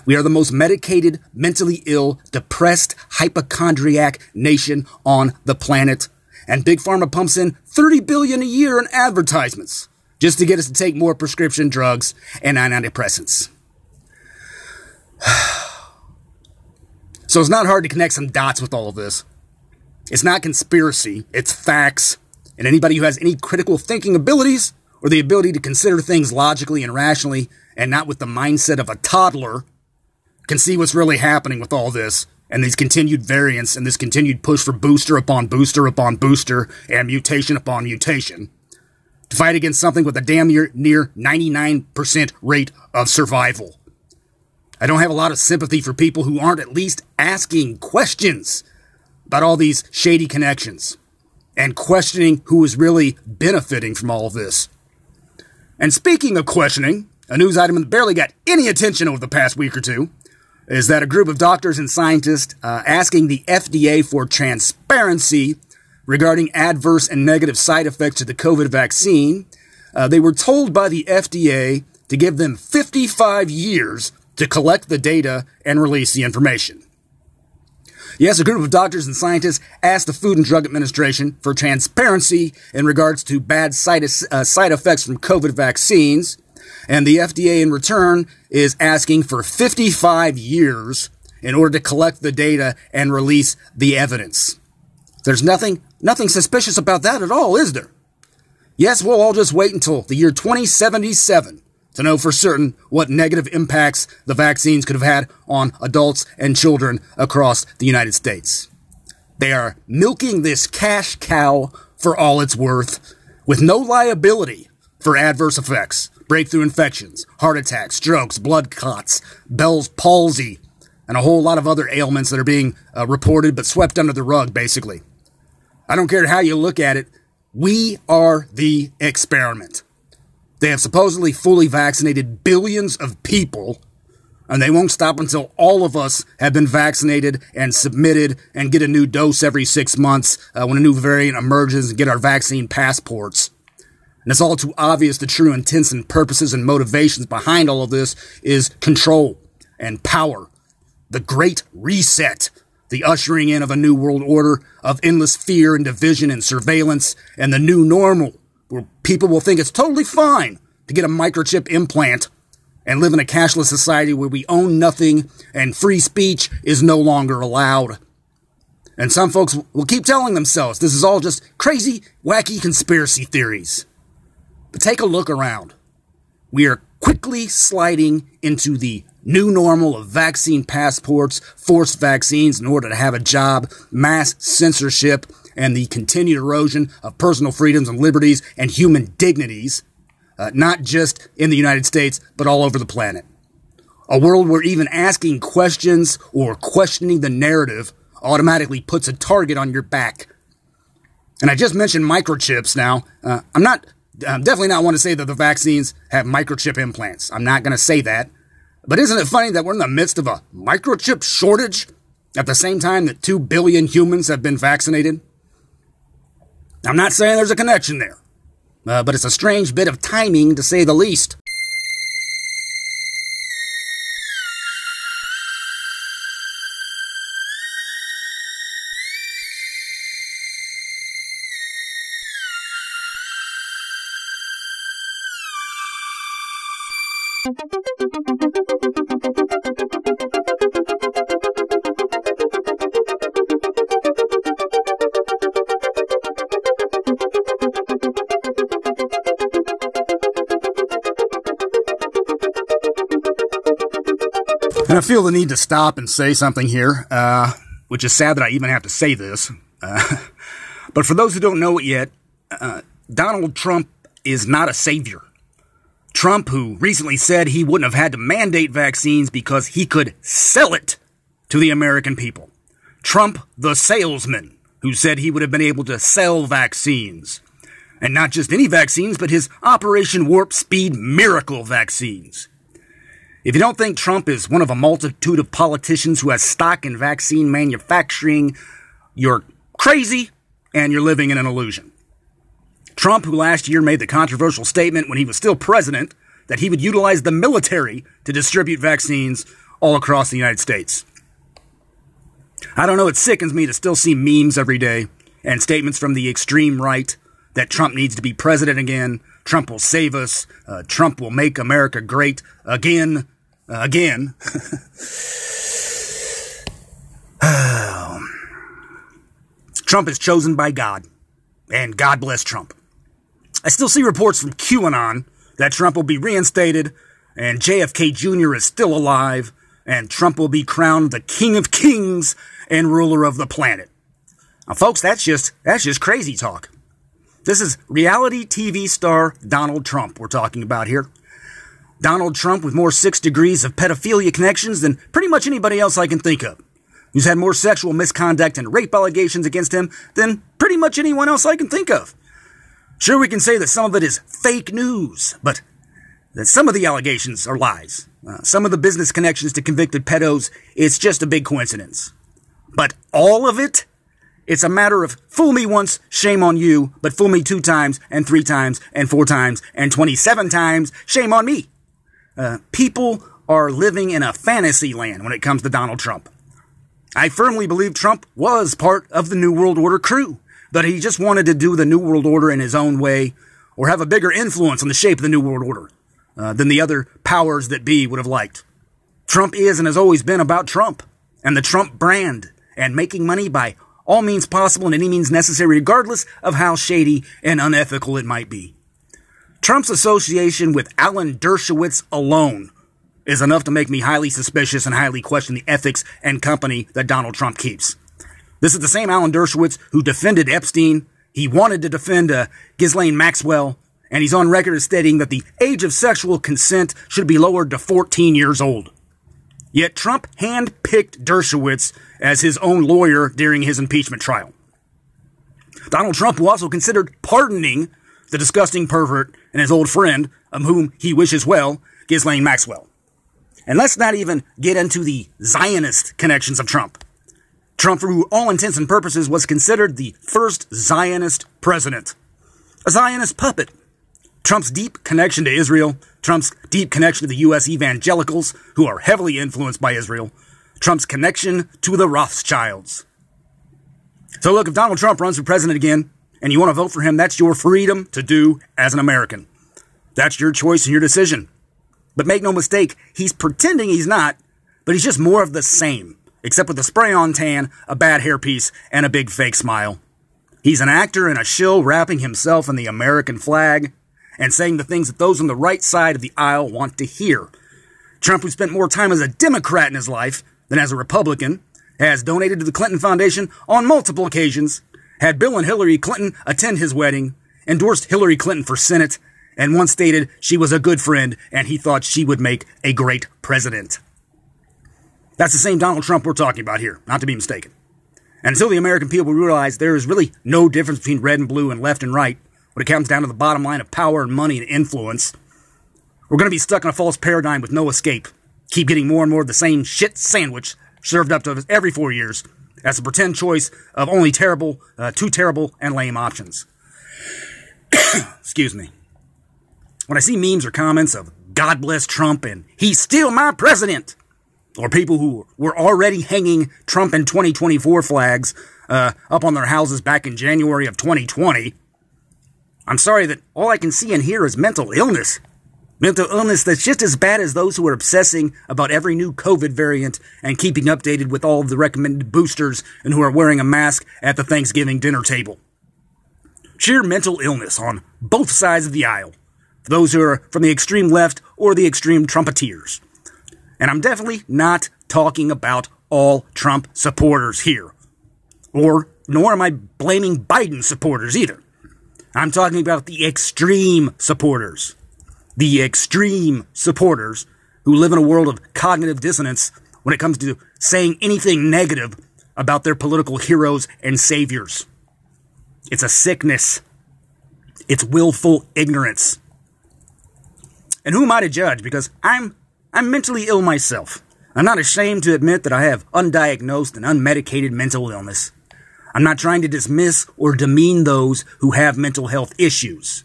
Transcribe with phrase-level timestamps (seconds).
[0.04, 6.08] We are the most medicated, mentally ill, depressed, hypochondriac nation on the planet.
[6.48, 9.88] And Big Pharma pumps in 30 billion a year in advertisements
[10.18, 13.48] just to get us to take more prescription drugs and antidepressants.
[17.26, 19.24] so it's not hard to connect some dots with all of this.
[20.10, 22.18] It's not conspiracy, it's facts.
[22.58, 26.82] And anybody who has any critical thinking abilities or the ability to consider things logically
[26.84, 29.64] and rationally and not with the mindset of a toddler
[30.52, 34.42] can see what's really happening with all this and these continued variants and this continued
[34.42, 38.50] push for booster upon booster upon booster and mutation upon mutation
[39.30, 43.78] to fight against something with a damn near, near 99% rate of survival.
[44.78, 48.62] I don't have a lot of sympathy for people who aren't at least asking questions
[49.24, 50.98] about all these shady connections
[51.56, 54.68] and questioning who is really benefiting from all of this.
[55.78, 59.56] And speaking of questioning, a news item that barely got any attention over the past
[59.56, 60.10] week or two
[60.68, 65.56] is that a group of doctors and scientists uh, asking the FDA for transparency
[66.06, 69.46] regarding adverse and negative side effects to the COVID vaccine.
[69.94, 74.98] Uh, they were told by the FDA to give them 55 years to collect the
[74.98, 76.82] data and release the information.
[78.18, 82.52] Yes, a group of doctors and scientists asked the Food and Drug Administration for transparency
[82.74, 86.36] in regards to bad side, uh, side effects from COVID vaccines.
[86.88, 91.10] And the FDA in return is asking for 55 years
[91.42, 94.58] in order to collect the data and release the evidence.
[95.24, 97.90] There's nothing, nothing suspicious about that at all, is there?
[98.76, 101.62] Yes, we'll all just wait until the year 2077
[101.94, 106.56] to know for certain what negative impacts the vaccines could have had on adults and
[106.56, 108.68] children across the United States.
[109.38, 113.14] They are milking this cash cow for all it's worth
[113.46, 114.68] with no liability
[115.00, 120.58] for adverse effects breakthrough infections, heart attacks, strokes, blood clots, Bell's palsy,
[121.08, 124.12] and a whole lot of other ailments that are being uh, reported but swept under
[124.12, 125.02] the rug, basically.
[125.88, 127.08] I don't care how you look at it,
[127.54, 129.82] we are the experiment.
[130.60, 133.82] They have supposedly fully vaccinated billions of people,
[134.48, 138.80] and they won't stop until all of us have been vaccinated and submitted and get
[138.80, 142.18] a new dose every six months uh, when a new variant emerges and get our
[142.18, 143.50] vaccine passports.
[144.24, 147.90] And it's all too obvious the true intents and purposes and motivations behind all of
[147.90, 149.38] this is control
[149.78, 150.48] and power.
[151.10, 152.50] The great reset.
[152.88, 157.16] The ushering in of a new world order of endless fear and division and surveillance
[157.38, 158.34] and the new normal
[158.68, 162.28] where people will think it's totally fine to get a microchip implant
[162.86, 166.98] and live in a cashless society where we own nothing and free speech is no
[166.98, 167.98] longer allowed.
[168.98, 173.86] And some folks will keep telling themselves this is all just crazy, wacky conspiracy theories.
[174.72, 175.74] But take a look around.
[176.50, 182.88] We are quickly sliding into the new normal of vaccine passports, forced vaccines in order
[182.88, 188.42] to have a job, mass censorship, and the continued erosion of personal freedoms and liberties
[188.56, 189.82] and human dignities,
[190.38, 193.24] uh, not just in the United States, but all over the planet.
[194.08, 199.72] A world where even asking questions or questioning the narrative automatically puts a target on
[199.72, 200.28] your back.
[201.40, 203.04] And I just mentioned microchips now.
[203.22, 203.86] Uh, I'm not
[204.24, 207.32] um, definitely not want to say that the vaccines have microchip implants.
[207.32, 208.30] I'm not going to say that.
[208.86, 211.86] But isn't it funny that we're in the midst of a microchip shortage
[212.36, 215.20] at the same time that 2 billion humans have been vaccinated?
[216.84, 218.18] I'm not saying there's a connection there,
[218.86, 221.36] uh, but it's a strange bit of timing to say the least.
[254.92, 257.54] And I feel the need to stop and say something here, uh,
[257.88, 259.50] which is sad that I even have to say this.
[259.80, 260.18] Uh,
[260.92, 262.10] but for those who don't know it yet,
[262.50, 263.88] uh, Donald Trump
[264.22, 265.22] is not a savior.
[266.12, 270.74] Trump, who recently said he wouldn't have had to mandate vaccines because he could sell
[270.74, 270.98] it
[271.48, 272.50] to the American people.
[273.02, 277.40] Trump, the salesman, who said he would have been able to sell vaccines.
[278.02, 282.50] And not just any vaccines, but his Operation Warp Speed miracle vaccines.
[283.44, 286.86] If you don't think Trump is one of a multitude of politicians who has stock
[286.86, 288.56] in vaccine manufacturing,
[289.16, 289.42] you're
[289.76, 290.30] crazy
[290.72, 291.90] and you're living in an illusion.
[292.94, 296.14] Trump, who last year made the controversial statement when he was still president
[296.46, 299.44] that he would utilize the military to distribute vaccines
[299.80, 301.04] all across the United States.
[302.76, 305.08] I don't know, it sickens me to still see memes every day
[305.42, 307.16] and statements from the extreme right
[307.54, 311.58] that Trump needs to be president again, Trump will save us, uh, Trump will make
[311.58, 313.26] America great again,
[313.72, 314.34] uh, again.
[319.86, 321.04] Trump is chosen by God,
[321.72, 322.74] and God bless Trump.
[323.64, 325.24] I still see reports from QAnon
[325.58, 326.92] that Trump will be reinstated,
[327.36, 328.54] and JFK Jr.
[328.54, 329.52] is still alive,
[329.84, 332.36] and Trump will be crowned the King of Kings
[332.68, 333.90] and ruler of the planet.
[334.66, 336.70] Now, folks, that's just that's just crazy talk.
[337.44, 341.08] This is reality TV star Donald Trump we're talking about here.
[342.02, 346.08] Donald Trump with more six degrees of pedophilia connections than pretty much anybody else I
[346.08, 346.60] can think of.
[347.12, 351.46] Who's had more sexual misconduct and rape allegations against him than pretty much anyone else
[351.46, 352.14] I can think of.
[352.98, 355.62] Sure, we can say that some of it is fake news, but
[356.34, 358.08] that some of the allegations are lies.
[358.26, 362.12] Uh, some of the business connections to convicted pedos, it's just a big coincidence.
[362.74, 363.86] But all of it?
[364.46, 368.00] It's a matter of fool me once, shame on you, but fool me two times,
[368.10, 371.68] and three times, and four times, and 27 times, shame on me.
[372.36, 376.28] Uh, people are living in a fantasy land when it comes to Donald Trump.
[377.14, 380.38] I firmly believe Trump was part of the New World Order crew,
[380.70, 383.34] but he just wanted to do the New World Order in his own way
[383.76, 385.90] or have a bigger influence on the shape of the New World Order
[386.36, 388.64] uh, than the other powers that be would have liked.
[389.26, 391.02] Trump is and has always been about Trump
[391.44, 395.76] and the Trump brand and making money by all means possible and any means necessary,
[395.76, 398.74] regardless of how shady and unethical it might be.
[399.62, 402.70] Trump's association with Alan Dershowitz alone
[403.24, 407.06] is enough to make me highly suspicious and highly question the ethics and company that
[407.06, 407.94] Donald Trump keeps.
[408.58, 411.06] This is the same Alan Dershowitz who defended Epstein.
[411.32, 412.46] He wanted to defend uh,
[412.76, 413.78] Ghislaine Maxwell,
[414.10, 417.70] and he's on record as stating that the age of sexual consent should be lowered
[417.70, 418.90] to 14 years old.
[419.70, 424.52] Yet Trump handpicked Dershowitz as his own lawyer during his impeachment trial.
[425.88, 427.90] Donald Trump, also considered pardoning
[428.32, 432.88] the disgusting pervert and his old friend, of whom he wishes well, Ghislaine Maxwell.
[433.66, 437.04] And let's not even get into the Zionist connections of Trump.
[437.76, 442.14] Trump, for all intents and purposes, was considered the first Zionist president.
[442.86, 443.70] A Zionist puppet.
[444.42, 447.68] Trump's deep connection to Israel, Trump's deep connection to the U.S.
[447.68, 450.32] evangelicals, who are heavily influenced by Israel,
[450.80, 453.04] Trump's connection to the Rothschilds.
[454.40, 456.10] So look, if Donald Trump runs for president again,
[456.42, 459.46] and you want to vote for him, that's your freedom to do as an American.
[460.14, 461.48] That's your choice and your decision.
[462.16, 464.36] But make no mistake, he's pretending he's not,
[464.84, 468.20] but he's just more of the same, except with a spray on tan, a bad
[468.20, 470.00] hairpiece, and a big fake smile.
[470.62, 473.92] He's an actor and a shill wrapping himself in the American flag
[474.38, 477.06] and saying the things that those on the right side of the aisle want to
[477.06, 477.48] hear.
[478.20, 481.62] Trump, who spent more time as a Democrat in his life than as a Republican,
[481.98, 484.82] has donated to the Clinton Foundation on multiple occasions,
[485.22, 489.20] had Bill and Hillary Clinton attend his wedding, endorsed Hillary Clinton for Senate,
[489.56, 492.92] and once stated she was a good friend and he thought she would make a
[492.92, 494.00] great president.
[495.36, 497.72] That's the same Donald Trump we're talking about here, not to be mistaken.
[498.42, 501.70] And until the American people realize there is really no difference between red and blue
[501.70, 502.36] and left and right
[502.72, 505.32] when it comes down to the bottom line of power and money and influence,
[506.28, 508.26] we're going to be stuck in a false paradigm with no escape.
[508.70, 511.92] Keep getting more and more of the same shit sandwich served up to us every
[511.92, 512.42] four years
[512.84, 516.66] as a pretend choice of only terrible, uh, two terrible and lame options.
[518.40, 518.90] Excuse me.
[520.06, 524.16] When I see memes or comments of God bless Trump and he's still my president,
[524.78, 528.54] or people who were already hanging Trump in 2024 flags
[528.88, 531.74] uh, up on their houses back in January of 2020,
[532.86, 535.40] I'm sorry that all I can see and hear is mental illness.
[536.02, 539.70] Mental illness that's just as bad as those who are obsessing about every new COVID
[539.70, 543.64] variant and keeping updated with all of the recommended boosters and who are wearing a
[543.64, 545.60] mask at the Thanksgiving dinner table.
[546.76, 549.30] Sheer mental illness on both sides of the aisle,
[549.84, 553.00] for those who are from the extreme left or the extreme Trumpeteers.
[553.78, 557.94] And I'm definitely not talking about all Trump supporters here.
[558.72, 561.62] Or, nor am I blaming Biden supporters either.
[562.34, 564.96] I'm talking about the extreme supporters
[565.56, 567.46] the extreme supporters
[567.84, 569.70] who live in a world of cognitive dissonance
[570.02, 572.16] when it comes to saying anything negative
[572.56, 574.86] about their political heroes and saviors.
[575.90, 576.80] It's a sickness.
[577.88, 579.38] It's willful ignorance.
[581.04, 581.82] And who am I to judge?
[581.82, 582.54] Because I'm
[582.92, 584.22] I'm mentally ill myself.
[584.54, 588.52] I'm not ashamed to admit that I have undiagnosed and unmedicated mental illness.
[589.14, 593.24] I'm not trying to dismiss or demean those who have mental health issues.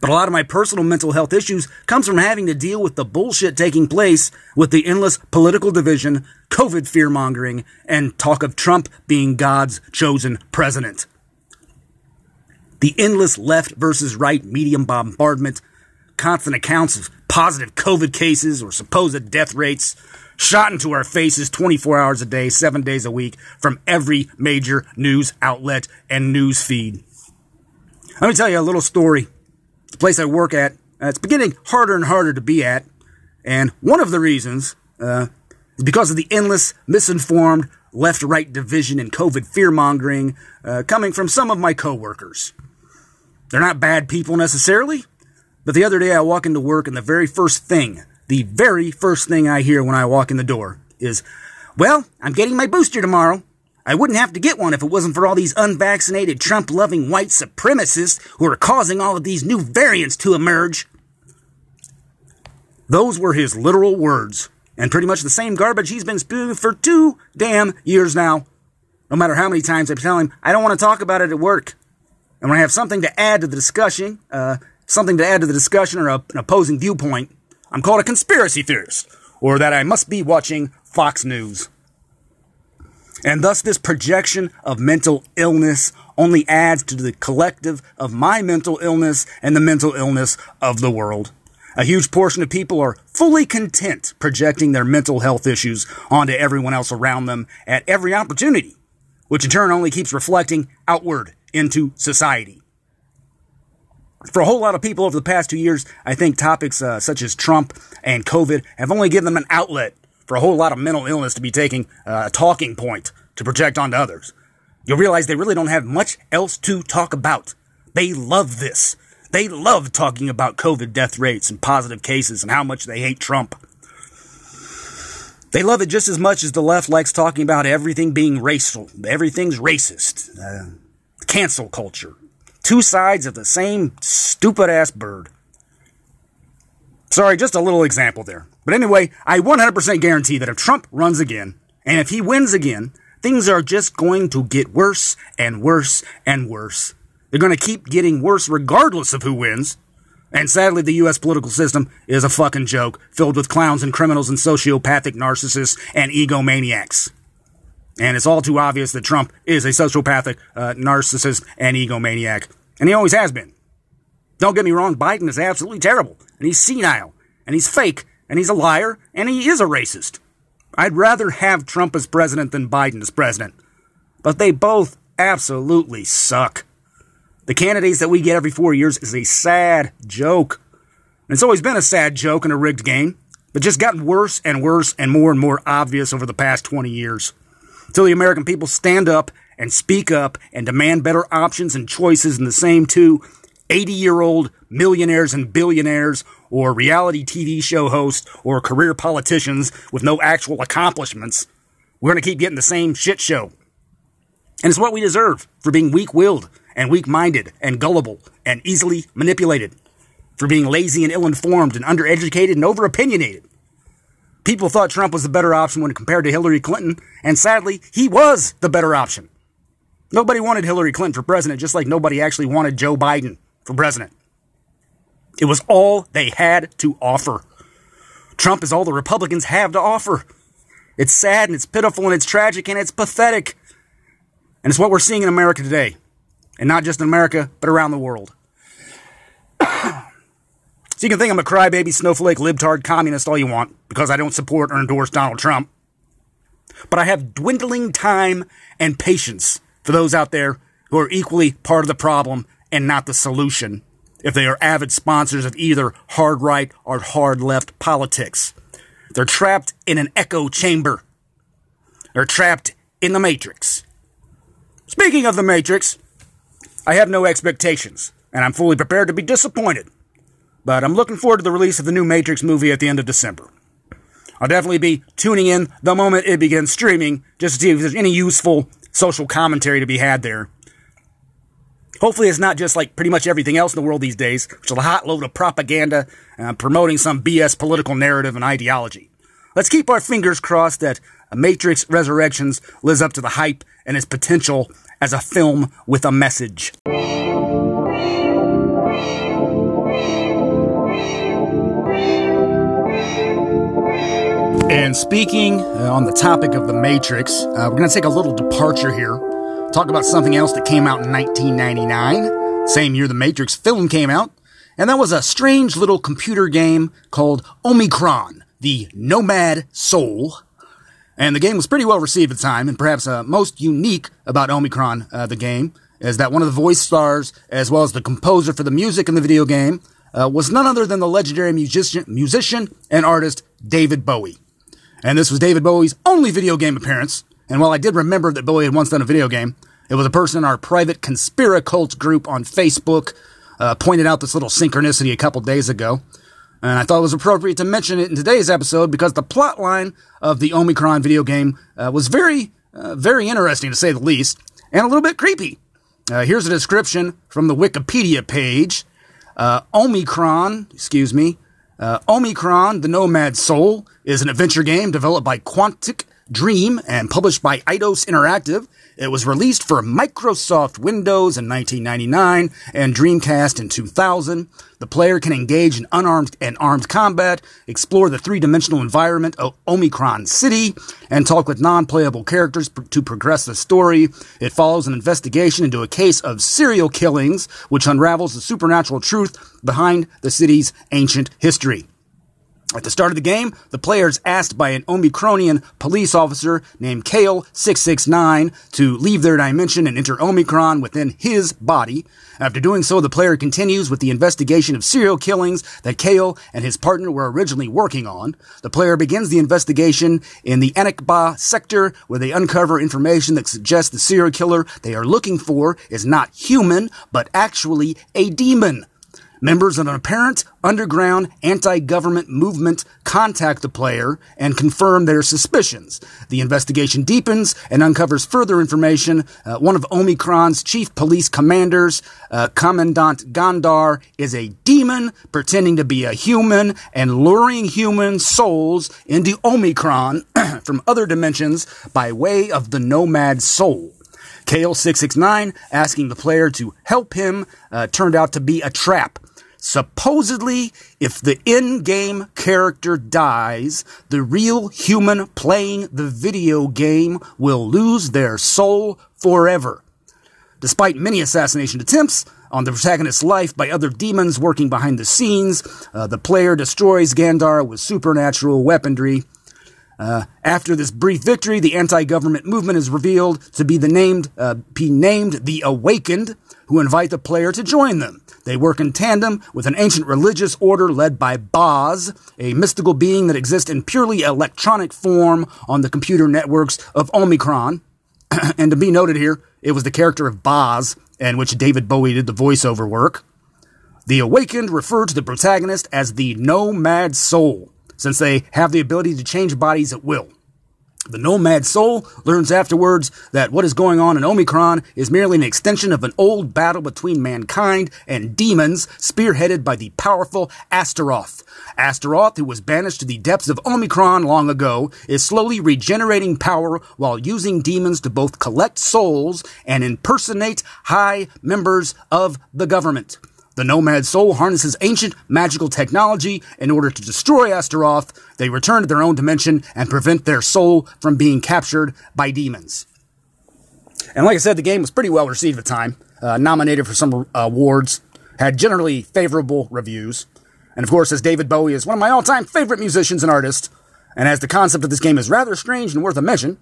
[0.00, 2.96] But a lot of my personal mental health issues comes from having to deal with
[2.96, 8.56] the bullshit taking place with the endless political division, COVID fear mongering, and talk of
[8.56, 11.06] Trump being God's chosen president.
[12.80, 15.62] The endless left versus right medium bombardment,
[16.16, 19.96] constant accounts of positive COVID cases or supposed death rates,
[20.36, 24.84] shot into our faces 24 hours a day, seven days a week from every major
[24.96, 27.02] news outlet and news feed.
[28.20, 29.28] Let me tell you a little story
[29.94, 32.84] the place I work at, uh, it's beginning harder and harder to be at.
[33.44, 35.28] And one of the reasons uh,
[35.76, 41.12] is because of the endless, misinformed left right division and COVID fear mongering uh, coming
[41.12, 42.52] from some of my coworkers.
[43.50, 45.04] They're not bad people necessarily,
[45.64, 48.90] but the other day I walk into work and the very first thing, the very
[48.90, 51.22] first thing I hear when I walk in the door is,
[51.76, 53.44] Well, I'm getting my booster tomorrow.
[53.86, 57.10] I wouldn't have to get one if it wasn't for all these unvaccinated Trump loving
[57.10, 60.86] white supremacists who are causing all of these new variants to emerge.
[62.88, 66.72] Those were his literal words, and pretty much the same garbage he's been spewing for
[66.72, 68.46] two damn years now.
[69.10, 71.30] No matter how many times I tell him, I don't want to talk about it
[71.30, 71.74] at work.
[72.40, 75.46] And when I have something to add to the discussion, uh, something to add to
[75.46, 77.34] the discussion or a, an opposing viewpoint,
[77.70, 79.08] I'm called a conspiracy theorist,
[79.40, 81.68] or that I must be watching Fox News.
[83.24, 88.78] And thus, this projection of mental illness only adds to the collective of my mental
[88.82, 91.32] illness and the mental illness of the world.
[91.76, 96.74] A huge portion of people are fully content projecting their mental health issues onto everyone
[96.74, 98.76] else around them at every opportunity,
[99.28, 102.60] which in turn only keeps reflecting outward into society.
[104.32, 107.00] For a whole lot of people over the past two years, I think topics uh,
[107.00, 109.94] such as Trump and COVID have only given them an outlet
[110.26, 113.44] for a whole lot of mental illness to be taking uh, a talking point to
[113.44, 114.32] project onto others.
[114.84, 117.54] You'll realize they really don't have much else to talk about.
[117.94, 118.96] They love this.
[119.30, 123.18] They love talking about COVID death rates and positive cases and how much they hate
[123.18, 123.54] Trump.
[125.52, 128.90] They love it just as much as the left likes talking about everything being racial.
[129.06, 130.30] Everything's racist.
[130.38, 130.76] Uh,
[131.26, 132.14] cancel culture.
[132.62, 135.28] Two sides of the same stupid ass bird.
[137.14, 138.48] Sorry, just a little example there.
[138.64, 141.54] But anyway, I 100% guarantee that if Trump runs again,
[141.86, 146.50] and if he wins again, things are just going to get worse and worse and
[146.50, 146.92] worse.
[147.30, 149.76] They're going to keep getting worse regardless of who wins.
[150.32, 151.18] And sadly, the U.S.
[151.18, 156.10] political system is a fucking joke, filled with clowns and criminals and sociopathic narcissists and
[156.10, 157.12] egomaniacs.
[158.00, 162.48] And it's all too obvious that Trump is a sociopathic uh, narcissist and egomaniac.
[162.80, 163.52] And he always has been.
[164.38, 166.16] Don't get me wrong, Biden is absolutely terrible.
[166.38, 167.14] And he's senile.
[167.46, 170.18] And he's fake and he's a liar, and he is a racist.
[170.76, 173.54] I'd rather have Trump as president than Biden as president.
[174.22, 176.64] But they both absolutely suck.
[177.46, 180.60] The candidates that we get every four years is a sad joke.
[181.28, 183.18] And it's always been a sad joke and a rigged game,
[183.52, 186.90] but just gotten worse and worse and more and more obvious over the past 20
[186.90, 187.34] years.
[187.86, 192.38] Until the American people stand up and speak up and demand better options and choices
[192.38, 193.22] than the same two
[193.70, 200.02] 80 year old millionaires and billionaires or reality TV show hosts or career politicians with
[200.02, 201.46] no actual accomplishments.
[202.00, 203.52] We're going to keep getting the same shit show.
[204.62, 208.60] And it's what we deserve for being weak willed and weak minded and gullible and
[208.64, 209.74] easily manipulated,
[210.36, 213.44] for being lazy and ill informed and undereducated and over opinionated.
[214.44, 218.08] People thought Trump was the better option when compared to Hillary Clinton, and sadly, he
[218.08, 219.30] was the better option.
[220.12, 224.12] Nobody wanted Hillary Clinton for president, just like nobody actually wanted Joe Biden for president.
[225.40, 227.42] It was all they had to offer.
[228.36, 230.24] Trump is all the Republicans have to offer.
[230.96, 233.56] It's sad and it's pitiful and it's tragic and it's pathetic.
[234.62, 235.96] And it's what we're seeing in America today.
[236.58, 238.32] And not just in America, but around the world.
[240.96, 244.16] So you can think I'm a crybaby, snowflake, libtard, communist all you want because I
[244.16, 245.68] don't support or endorse Donald Trump.
[246.88, 248.44] But I have dwindling time
[248.78, 250.60] and patience for those out there
[250.90, 253.82] who are equally part of the problem and not the solution
[254.24, 258.54] if they are avid sponsors of either hard right or hard left politics.
[259.14, 261.04] They're trapped in an echo chamber.
[262.14, 263.84] They're trapped in the Matrix.
[264.86, 265.98] Speaking of the Matrix,
[266.86, 269.88] I have no expectations, and I'm fully prepared to be disappointed.
[270.64, 272.98] But I'm looking forward to the release of the new Matrix movie at the end
[272.98, 273.50] of December.
[274.40, 277.94] I'll definitely be tuning in the moment it begins streaming just to see if there's
[277.94, 280.48] any useful social commentary to be had there.
[282.04, 284.70] Hopefully, it's not just like pretty much everything else in the world these days, which
[284.70, 286.06] is a hot load of propaganda
[286.38, 289.08] uh, promoting some BS political narrative and ideology.
[289.56, 291.00] Let's keep our fingers crossed that
[291.34, 296.12] Matrix Resurrections lives up to the hype and its potential as a film with a
[296.12, 296.74] message.
[304.70, 308.10] And speaking uh, on the topic of the Matrix, uh, we're going to take a
[308.10, 309.18] little departure here.
[309.74, 314.08] Talk about something else that came out in 1999, same year the Matrix film came
[314.08, 314.30] out,
[314.78, 320.36] and that was a strange little computer game called Omicron, the Nomad Soul.
[321.18, 324.10] And the game was pretty well received at the time, and perhaps uh, most unique
[324.26, 327.90] about Omicron, uh, the game, is that one of the voice stars, as well as
[327.90, 329.82] the composer for the music in the video game,
[330.16, 334.38] uh, was none other than the legendary musician, musician and artist David Bowie.
[335.02, 337.24] And this was David Bowie's only video game appearance.
[337.48, 339.56] And while I did remember that Billy had once done a video game,
[339.90, 343.14] it was a person in our private Conspiracult group on Facebook
[343.58, 346.00] uh, pointed out this little synchronicity a couple days ago.
[346.62, 349.60] And I thought it was appropriate to mention it in today's episode because the plot
[349.60, 349.92] line
[350.22, 354.38] of the Omicron video game uh, was very, uh, very interesting to say the least,
[354.72, 355.58] and a little bit creepy.
[356.10, 358.84] Uh, here's a description from the Wikipedia page.
[359.36, 361.36] Uh, Omicron, excuse me,
[361.78, 367.42] uh, Omicron, the Nomad Soul, is an adventure game developed by Quantic Dream and published
[367.42, 368.66] by Eidos Interactive.
[368.96, 374.48] It was released for Microsoft Windows in 1999 and Dreamcast in 2000.
[374.78, 380.24] The player can engage in unarmed and armed combat, explore the three-dimensional environment of Omicron
[380.24, 380.74] City,
[381.10, 384.08] and talk with non-playable characters pr- to progress the story.
[384.40, 389.60] It follows an investigation into a case of serial killings, which unravels the supernatural truth
[389.62, 391.86] behind the city's ancient history.
[392.74, 396.60] At the start of the game, the player is asked by an Omicronian police officer
[396.80, 402.04] named Kale669 to leave their dimension and enter Omicron within his body.
[402.40, 406.64] After doing so, the player continues with the investigation of serial killings that Kale and
[406.64, 408.34] his partner were originally working on.
[408.62, 413.92] The player begins the investigation in the Anekbah sector where they uncover information that suggests
[413.92, 418.84] the serial killer they are looking for is not human, but actually a demon.
[419.44, 426.00] Members of an apparent underground anti-government movement contact the player and confirm their suspicions.
[426.30, 429.26] The investigation deepens and uncovers further information.
[429.44, 435.84] Uh, one of Omicron's chief police commanders, uh, Commandant Gandhar, is a demon pretending to
[435.84, 440.24] be a human and luring human souls into Omicron
[440.64, 443.92] from other dimensions by way of the Nomad Soul.
[444.46, 449.18] Kale669 asking the player to help him uh, turned out to be a trap.
[449.64, 458.10] Supposedly, if the in-game character dies, the real human playing the video game will lose
[458.10, 459.82] their soul forever.
[460.60, 465.62] Despite many assassination attempts on the protagonist's life by other demons working behind the scenes,
[465.94, 469.22] uh, the player destroys Gandhar with supernatural weaponry.
[469.98, 474.54] Uh, after this brief victory, the anti-government movement is revealed to be the named, uh,
[474.54, 476.36] be named the Awakened,
[476.66, 478.22] who invite the player to join them.
[478.44, 483.26] They work in tandem with an ancient religious order led by Boz, a mystical being
[483.26, 487.82] that exists in purely electronic form on the computer networks of Omicron.
[488.58, 492.14] and to be noted here, it was the character of Boz, in which David Bowie
[492.14, 493.24] did the voiceover work.
[494.06, 499.14] The Awakened refer to the protagonist as the Nomad Soul, since they have the ability
[499.16, 500.28] to change bodies at will.
[501.06, 505.42] The nomad soul learns afterwards that what is going on in Omicron is merely an
[505.42, 511.42] extension of an old battle between mankind and demons spearheaded by the powerful Astaroth.
[511.76, 516.80] Astaroth, who was banished to the depths of Omicron long ago, is slowly regenerating power
[516.96, 523.18] while using demons to both collect souls and impersonate high members of the government.
[523.56, 528.12] The Nomad Soul harnesses ancient magical technology in order to destroy Astaroth.
[528.36, 532.86] They return to their own dimension and prevent their soul from being captured by demons.
[534.14, 535.96] And like I said, the game was pretty well received at the time.
[536.20, 538.00] Uh, nominated for some awards,
[538.38, 540.26] had generally favorable reviews.
[540.74, 543.30] And of course, as David Bowie is one of my all time favorite musicians and
[543.30, 543.68] artists,
[544.16, 546.58] and as the concept of this game is rather strange and worth a mention,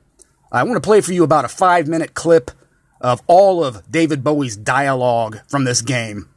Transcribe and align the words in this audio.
I 0.51 0.63
want 0.65 0.77
to 0.77 0.87
play 0.87 1.01
for 1.01 1.13
you 1.13 1.23
about 1.23 1.45
a 1.45 1.49
five 1.49 1.87
minute 1.87 2.15
clip 2.15 2.51
of 3.01 3.23
all 3.27 3.65
of 3.65 3.91
David 3.91 4.23
Bowie's 4.25 4.57
dialogue 4.57 5.41
from 5.49 5.65
this 5.65 5.81
game. 5.81 6.29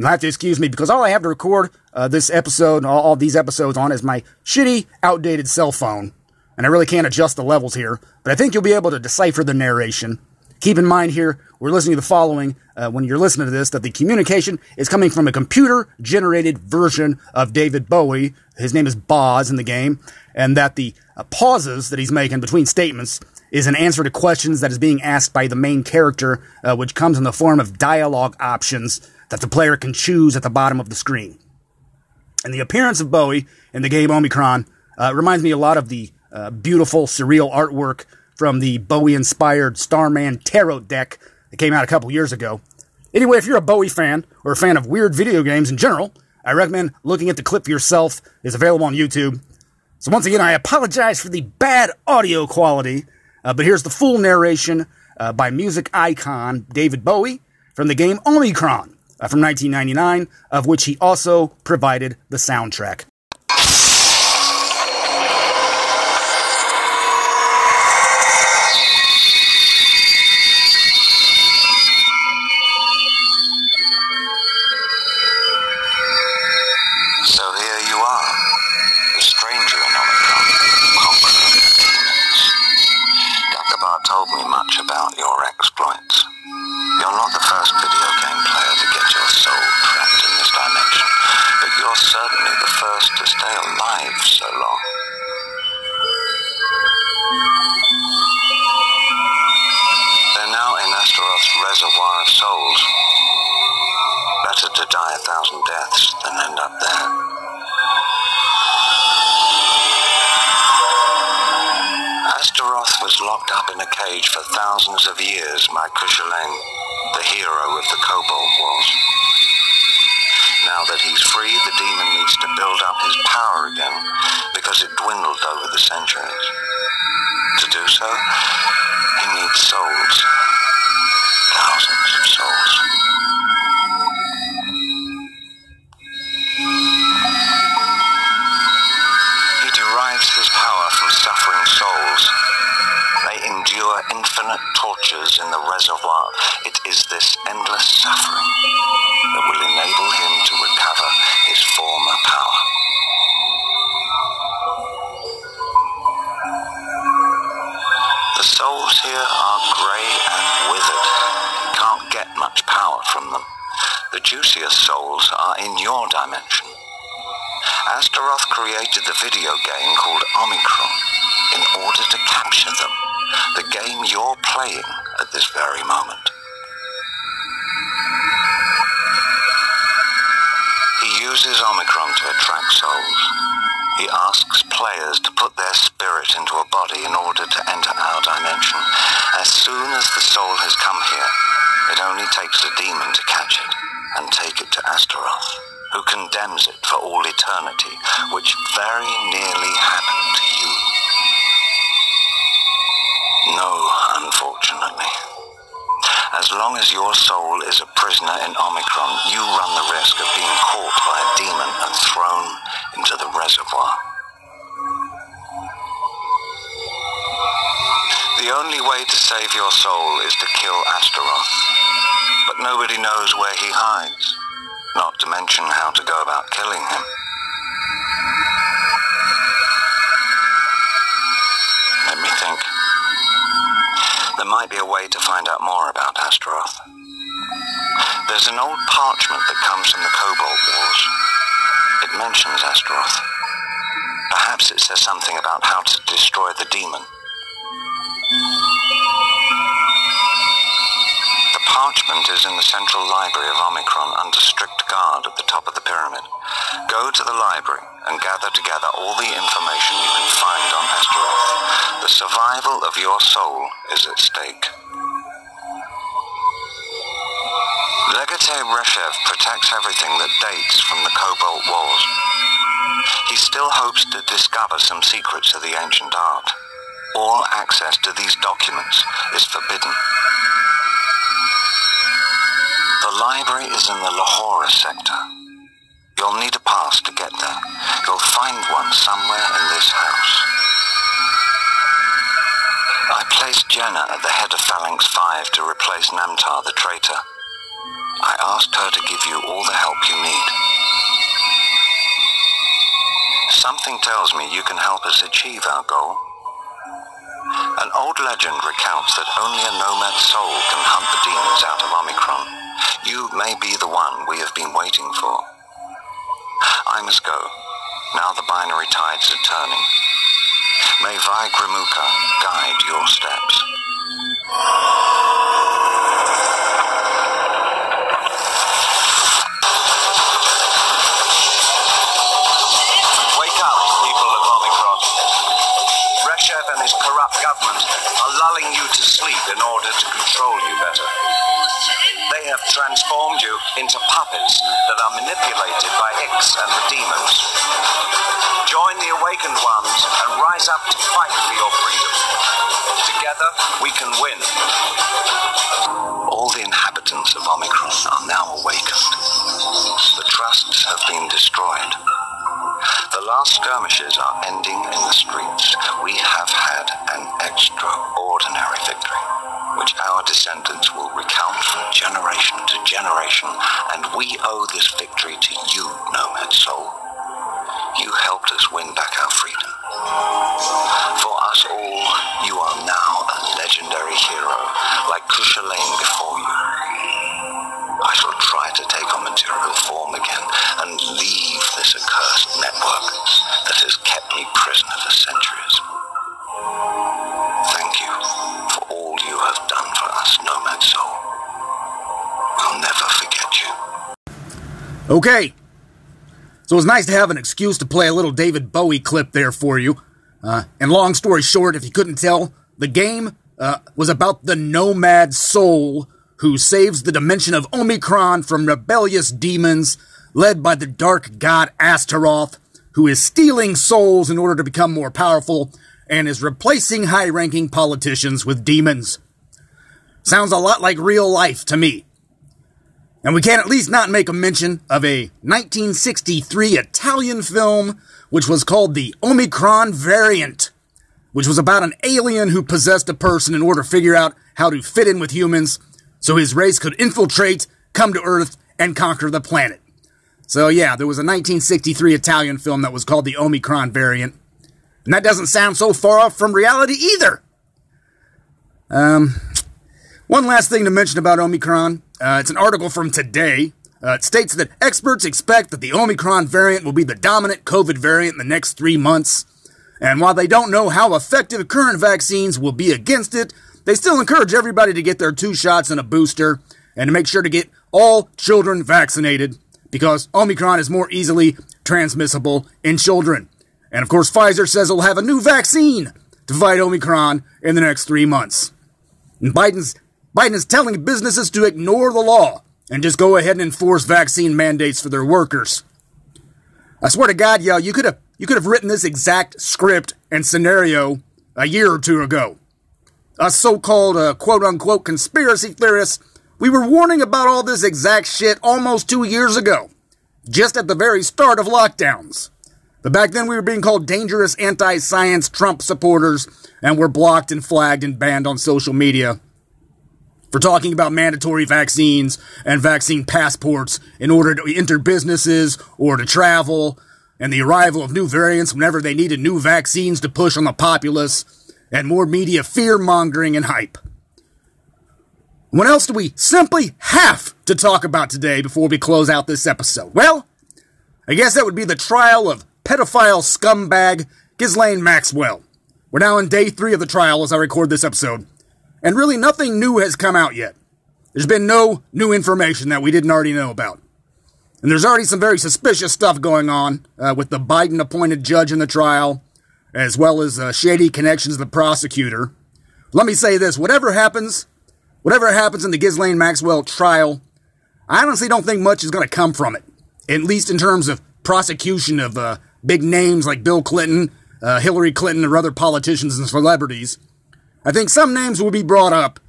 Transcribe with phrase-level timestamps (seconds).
[0.00, 3.02] You'll have to excuse me because all I have to record uh, this episode, all,
[3.02, 6.14] all these episodes on, is my shitty, outdated cell phone.
[6.56, 8.98] And I really can't adjust the levels here, but I think you'll be able to
[8.98, 10.18] decipher the narration.
[10.60, 13.68] Keep in mind here, we're listening to the following uh, when you're listening to this
[13.70, 18.32] that the communication is coming from a computer generated version of David Bowie.
[18.56, 19.98] His name is Boz in the game,
[20.34, 23.20] and that the uh, pauses that he's making between statements
[23.50, 26.94] is an answer to questions that is being asked by the main character, uh, which
[26.94, 30.78] comes in the form of dialogue options that the player can choose at the bottom
[30.78, 31.38] of the screen.
[32.44, 34.66] And the appearance of Bowie in the game Omicron
[34.98, 38.04] uh, reminds me a lot of the uh, beautiful, surreal artwork
[38.36, 41.18] from the Bowie inspired Starman Tarot deck
[41.50, 42.60] that came out a couple years ago.
[43.12, 46.12] Anyway, if you're a Bowie fan or a fan of weird video games in general,
[46.44, 48.22] I recommend looking at the clip for yourself.
[48.42, 49.40] It's available on YouTube.
[49.98, 53.04] So once again, I apologize for the bad audio quality,
[53.44, 54.86] uh, but here's the full narration
[55.18, 57.42] uh, by music icon David Bowie
[57.74, 63.04] from the game Omicron uh, from 1999, of which he also provided the soundtrack.
[84.10, 86.24] Told me much about your exploits.
[86.98, 88.29] You're not the first video game
[89.14, 91.08] your soul trapped in this dimension,
[91.60, 94.80] but you're certainly the first to stay alive so long.
[100.34, 102.80] They're now in Astaroth's reservoir of souls.
[104.46, 107.06] Better to die a thousand deaths than end up there.
[112.38, 116.52] Astaroth was locked up in a cage for thousands of years, my Cuchulain,
[117.14, 118.88] the hero of the Cobalt Wars.
[120.66, 123.96] Now that he's free, the demon needs to build up his power again,
[124.54, 126.46] because it dwindled over the centuries.
[127.60, 130.16] To do so, he needs souls.
[131.50, 132.72] Thousands of souls.
[139.66, 142.22] He derives his power from suffering souls.
[143.26, 146.24] They endure infinite tortures in the reservoir.
[146.90, 148.50] Is this endless suffering
[149.30, 151.08] that will enable him to recover
[151.46, 152.60] his former power.
[158.38, 161.06] The souls here are grey and withered.
[161.78, 163.46] Can't get much power from them.
[164.10, 166.66] The juiciest souls are in your dimension.
[167.94, 170.94] Astaroth created the video game called Omicron
[171.54, 172.94] in order to capture them,
[173.54, 176.39] the game you're playing at this very moment.
[181.30, 183.20] Uses Omicron to attract souls.
[184.02, 188.18] He asks players to put their spirit into a body in order to enter our
[188.18, 188.82] dimension.
[189.38, 191.30] As soon as the soul has come here,
[191.94, 193.72] it only takes a demon to catch it
[194.18, 195.50] and take it to Astaroth,
[195.94, 197.94] who condemns it for all eternity,
[198.34, 200.70] which very nearly happened to you.
[203.54, 203.70] No,
[204.18, 205.29] unfortunately.
[206.38, 210.30] As long as your soul is a prisoner in Omicron, you run the risk of
[210.38, 212.46] being caught by a demon and thrown
[212.94, 213.90] into the reservoir.
[218.38, 221.52] The only way to save your soul is to kill Astaroth.
[222.46, 224.38] But nobody knows where he hides,
[224.94, 227.02] not to mention how to go about killing him.
[234.40, 236.80] There might be a way to find out more about Astaroth.
[238.24, 241.00] There's an old parchment that comes from the Cobalt Wars.
[242.08, 243.20] It mentions Astaroth.
[244.32, 247.04] Perhaps it says something about how to destroy the demon.
[251.52, 255.68] The parchment is in the central library of Omicron under strict guard at the top
[255.68, 256.24] of the pyramid.
[256.88, 261.49] Go to the library and gather together all the information you can find on Astaroth.
[262.10, 264.66] Survival of your soul is at stake.
[268.10, 272.04] Legate Reshev protects everything that dates from the Cobalt Wars.
[273.30, 276.50] He still hopes to discover some secrets of the ancient art.
[277.14, 279.04] All access to these documents
[279.38, 279.94] is forbidden.
[283.06, 285.20] The library is in the Lahoreh sector.
[286.18, 287.60] You'll need a pass to get there.
[288.04, 290.69] You'll find one somewhere in this house.
[293.10, 297.18] I placed Jenna at the head of Phalanx 5 to replace Namtar the traitor.
[298.22, 300.46] I asked her to give you all the help you need.
[303.50, 306.14] Something tells me you can help us achieve our goal.
[307.82, 311.90] An old legend recounts that only a nomad soul can hunt the demons out of
[311.90, 312.46] Omicron.
[313.10, 315.34] You may be the one we have been waiting for.
[316.94, 317.38] I must go.
[318.14, 319.82] Now the binary tides are turning.
[321.02, 322.06] May Vigrimuka
[322.42, 323.56] guide your steps.
[333.40, 334.98] Wake up, people of Omicron.
[336.28, 337.84] Reshev and his corrupt government
[338.20, 340.29] are lulling you to sleep in order to control
[342.70, 347.34] transformed you into puppets that are manipulated by Ix and the demons.
[348.70, 352.14] Join the awakened ones and rise up to fight for your freedom.
[353.10, 353.48] Together,
[353.82, 354.38] we can win.
[356.30, 359.06] All the inhabitants of Omicron are now awakened.
[360.14, 361.92] The trusts have been destroyed.
[363.10, 365.74] The last skirmishes are ending in the streets.
[366.06, 366.86] We have had
[367.18, 369.24] an extraordinary victory,
[369.78, 373.48] which our descendants will recount from generation to generation,
[373.94, 376.90] and we owe this victory to you, Nomad Soul.
[378.02, 379.70] You helped us win back our freedom.
[381.22, 382.02] For us all,
[382.46, 384.58] you are now a legendary hero,
[385.10, 386.56] like Kushalain before you.
[388.00, 390.44] I shall try to take on material form again
[390.82, 390.90] and
[391.20, 393.06] leave this accursed network
[393.68, 396.09] that has kept me prisoner for centuries.
[397.72, 398.14] Thank you
[398.70, 401.12] for all you have done for us, Nomad Soul.
[402.58, 405.16] I'll never forget you.
[405.16, 405.54] Okay.
[406.66, 409.52] So it's nice to have an excuse to play a little David Bowie clip there
[409.52, 410.00] for you.
[410.42, 414.56] Uh, and long story short, if you couldn't tell, the game uh, was about the
[414.56, 419.98] nomad soul who saves the dimension of Omicron from rebellious demons
[420.32, 422.58] led by the dark god Astaroth,
[422.92, 425.70] who is stealing souls in order to become more powerful
[426.10, 429.18] and is replacing high ranking politicians with demons.
[430.22, 432.04] Sounds a lot like real life to me.
[433.22, 438.00] And we can't at least not make a mention of a 1963 Italian film
[438.30, 440.70] which was called the Omicron Variant,
[441.32, 444.70] which was about an alien who possessed a person in order to figure out how
[444.70, 445.78] to fit in with humans
[446.18, 449.80] so his race could infiltrate, come to Earth, and conquer the planet.
[450.46, 454.34] So yeah, there was a 1963 Italian film that was called the Omicron Variant.
[455.10, 457.42] And that doesn't sound so far off from reality either.
[458.88, 459.40] Um,
[460.28, 462.02] one last thing to mention about Omicron.
[462.20, 463.72] Uh, it's an article from today.
[464.00, 467.98] Uh, it states that experts expect that the Omicron variant will be the dominant COVID
[467.98, 469.46] variant in the next three months.
[470.00, 473.52] And while they don't know how effective current vaccines will be against it,
[473.86, 476.60] they still encourage everybody to get their two shots and a booster
[476.94, 479.58] and to make sure to get all children vaccinated
[479.90, 483.48] because Omicron is more easily transmissible in children.
[483.92, 486.12] And of course, Pfizer says it'll have a new vaccine
[486.46, 488.72] to fight Omicron in the next three months.
[489.40, 489.94] And Biden's
[490.36, 494.54] Biden is telling businesses to ignore the law and just go ahead and enforce vaccine
[494.54, 495.82] mandates for their workers.
[497.02, 500.14] I swear to God, yo, you could have you could have written this exact script
[500.30, 501.20] and scenario
[501.56, 502.58] a year or two ago.
[503.38, 506.18] Us so-called uh, quote unquote conspiracy theorists,
[506.58, 509.90] we were warning about all this exact shit almost two years ago,
[510.48, 512.50] just at the very start of lockdowns.
[513.02, 516.46] But back then we were being called dangerous anti-science Trump supporters
[516.82, 519.40] and were blocked and flagged and banned on social media
[520.50, 526.26] for talking about mandatory vaccines and vaccine passports in order to enter businesses or to
[526.26, 526.98] travel,
[527.38, 530.72] and the arrival of new variants whenever they needed new vaccines to push on the
[530.72, 533.96] populace, and more media fear mongering and hype.
[535.70, 539.66] What else do we simply have to talk about today before we close out this
[539.66, 540.12] episode?
[540.14, 540.46] Well,
[541.28, 544.26] I guess that would be the trial of pedophile scumbag
[544.58, 545.62] Ghislaine Maxwell.
[546.10, 548.46] We're now in day three of the trial as I record this episode.
[549.02, 550.74] And really, nothing new has come out yet.
[551.32, 554.00] There's been no new information that we didn't already know about.
[554.82, 558.72] And there's already some very suspicious stuff going on uh, with the Biden appointed judge
[558.72, 559.42] in the trial,
[559.94, 562.52] as well as uh, shady connections to the prosecutor.
[563.12, 564.66] Let me say this whatever happens,
[565.22, 567.40] whatever happens in the Ghislaine Maxwell trial,
[568.08, 569.84] I honestly don't think much is going to come from it,
[570.28, 574.30] at least in terms of prosecution of uh, big names like Bill Clinton,
[574.62, 577.18] uh, Hillary Clinton, or other politicians and celebrities.
[577.84, 579.40] I think some names will be brought up,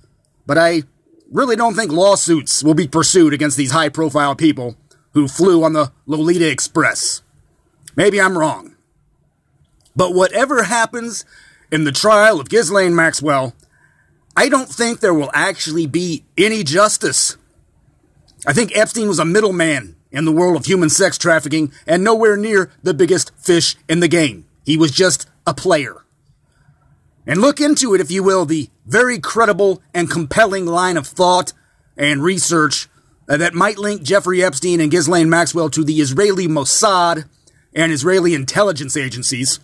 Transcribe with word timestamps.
but 0.45 0.57
I 0.57 0.83
really 1.31 1.55
don't 1.55 1.75
think 1.75 1.91
lawsuits 1.91 2.63
will 2.63 2.73
be 2.73 2.87
pursued 2.87 3.33
against 3.33 3.57
these 3.57 3.71
high 3.71 3.89
profile 3.89 4.35
people 4.35 4.75
who 5.13 5.27
flew 5.27 5.63
on 5.63 5.73
the 5.73 5.91
Lolita 6.05 6.49
Express. 6.49 7.21
Maybe 7.95 8.21
I'm 8.21 8.37
wrong. 8.37 8.75
But 9.95 10.13
whatever 10.13 10.63
happens 10.63 11.25
in 11.71 11.83
the 11.83 11.91
trial 11.91 12.39
of 12.39 12.49
Ghislaine 12.49 12.95
Maxwell, 12.95 13.53
I 14.35 14.47
don't 14.47 14.69
think 14.69 14.99
there 14.99 15.13
will 15.13 15.31
actually 15.33 15.87
be 15.87 16.23
any 16.37 16.63
justice. 16.63 17.37
I 18.47 18.53
think 18.53 18.75
Epstein 18.75 19.07
was 19.07 19.19
a 19.19 19.25
middleman 19.25 19.95
in 20.11 20.25
the 20.25 20.31
world 20.31 20.57
of 20.57 20.65
human 20.65 20.89
sex 20.89 21.17
trafficking 21.17 21.71
and 21.87 22.03
nowhere 22.03 22.37
near 22.37 22.71
the 22.83 22.93
biggest 22.93 23.31
fish 23.37 23.75
in 23.87 23.99
the 23.99 24.07
game. 24.07 24.45
He 24.65 24.77
was 24.77 24.91
just 24.91 25.27
a 25.47 25.53
player. 25.53 26.03
And 27.25 27.39
look 27.39 27.61
into 27.61 27.93
it, 27.93 28.01
if 28.01 28.11
you 28.11 28.23
will, 28.23 28.45
the 28.45 28.69
very 28.85 29.19
credible 29.19 29.81
and 29.93 30.09
compelling 30.09 30.65
line 30.65 30.97
of 30.97 31.07
thought 31.07 31.53
and 31.95 32.23
research 32.23 32.89
uh, 33.29 33.37
that 33.37 33.53
might 33.53 33.77
link 33.77 34.01
Jeffrey 34.01 34.43
Epstein 34.43 34.81
and 34.81 34.91
Ghislaine 34.91 35.29
Maxwell 35.29 35.69
to 35.69 35.83
the 35.83 36.01
Israeli 36.01 36.47
Mossad 36.47 37.25
and 37.73 37.91
Israeli 37.91 38.33
intelligence 38.33 38.97
agencies. 38.97 39.59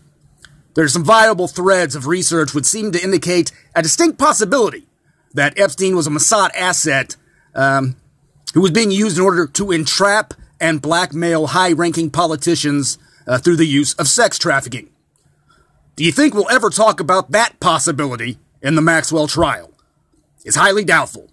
There's 0.75 0.93
some 0.93 1.03
viable 1.03 1.47
threads 1.47 1.95
of 1.95 2.05
research 2.05 2.53
which 2.53 2.65
seem 2.65 2.91
to 2.91 3.03
indicate 3.03 3.51
a 3.75 3.81
distinct 3.81 4.19
possibility 4.19 4.87
that 5.33 5.59
Epstein 5.59 5.95
was 5.95 6.07
a 6.07 6.11
Mossad 6.11 6.51
asset 6.55 7.15
um, 7.55 7.95
who 8.57 8.61
was 8.61 8.71
being 8.71 8.89
used 8.89 9.19
in 9.19 9.23
order 9.23 9.45
to 9.45 9.71
entrap 9.71 10.33
and 10.59 10.81
blackmail 10.81 11.45
high 11.45 11.71
ranking 11.71 12.09
politicians 12.09 12.97
uh, 13.27 13.37
through 13.37 13.55
the 13.55 13.67
use 13.67 13.93
of 13.93 14.07
sex 14.07 14.39
trafficking. 14.39 14.89
Do 15.95 16.03
you 16.03 16.11
think 16.11 16.33
we'll 16.33 16.49
ever 16.49 16.71
talk 16.71 16.99
about 16.99 17.29
that 17.29 17.59
possibility 17.59 18.39
in 18.63 18.73
the 18.73 18.81
Maxwell 18.81 19.27
trial? 19.27 19.71
It's 20.43 20.55
highly 20.55 20.83
doubtful. 20.83 21.29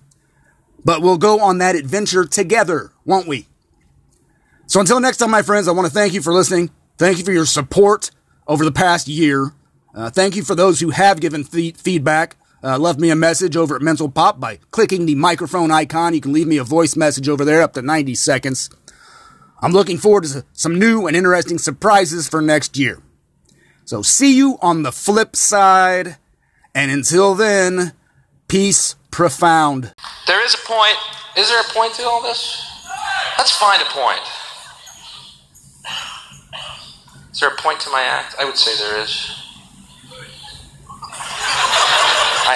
But 0.84 1.02
we'll 1.02 1.20
go 1.20 1.40
on 1.40 1.60
that 1.60 1.76
adventure 1.76 2.26
together, 2.26 2.92
won't 3.06 3.28
we? 3.28 3.48
So 4.66 4.80
until 4.80 5.00
next 5.00 5.18
time, 5.18 5.30
my 5.30 5.44
friends, 5.44 5.68
I 5.68 5.72
want 5.72 5.88
to 5.88 5.94
thank 5.94 6.14
you 6.14 6.22
for 6.22 6.34
listening. 6.34 6.72
Thank 6.98 7.20
you 7.20 7.24
for 7.24 7.32
your 7.32 7.46
support 7.46 8.10
over 8.48 8.66
the 8.66 8.72
past 8.72 9.08
year. 9.08 9.52
Uh, 9.94 10.10
thank 10.10 10.36
you 10.36 10.44
for 10.44 10.56
those 10.56 10.80
who 10.80 10.90
have 10.90 11.22
given 11.22 11.44
fe- 11.44 11.72
feedback. 11.74 12.36
Uh, 12.64 12.78
left 12.78 12.98
me 12.98 13.10
a 13.10 13.16
message 13.16 13.58
over 13.58 13.76
at 13.76 13.82
Mental 13.82 14.08
Pop 14.08 14.40
by 14.40 14.58
clicking 14.72 15.06
the 15.06 15.16
microphone 15.16 15.70
icon. 15.70 16.14
You 16.14 16.22
can 16.22 16.32
leave 16.32 16.48
me 16.48 16.58
a 16.58 16.64
voice 16.64 16.96
message 16.96 17.28
over 17.28 17.44
there 17.44 17.62
up 17.62 17.74
to 17.74 17.82
90 17.82 18.16
seconds. 18.16 18.70
I'm 19.62 19.74
looking 19.74 19.98
forward 19.98 20.24
to 20.26 20.46
some 20.54 20.80
new 20.80 21.06
and 21.06 21.16
interesting 21.16 21.58
surprises 21.58 22.30
for 22.30 22.42
next 22.42 22.78
year. 22.78 23.02
So 23.84 24.02
see 24.02 24.36
you 24.36 24.58
on 24.62 24.84
the 24.84 24.94
flip 24.94 25.36
side. 25.36 26.18
And 26.74 26.90
until 26.90 27.36
then, 27.36 27.92
peace 28.48 28.96
profound. 29.12 29.94
There 30.26 30.44
is 30.46 30.54
a 30.54 30.66
point. 30.66 30.98
Is 31.38 31.50
there 31.50 31.60
a 31.60 31.66
point 31.66 31.94
to 31.96 32.04
all 32.04 32.22
this? 32.22 32.66
Let's 33.38 33.52
find 33.58 33.82
a 33.82 33.86
point. 33.86 34.22
Is 37.32 37.40
there 37.40 37.50
a 37.50 37.56
point 37.58 37.82
to 37.82 37.90
my 37.90 38.02
act? 38.02 38.36
I 38.40 38.46
would 38.46 38.58
say 38.58 38.72
there 38.78 39.02
is. 39.02 39.44
I 42.46 42.56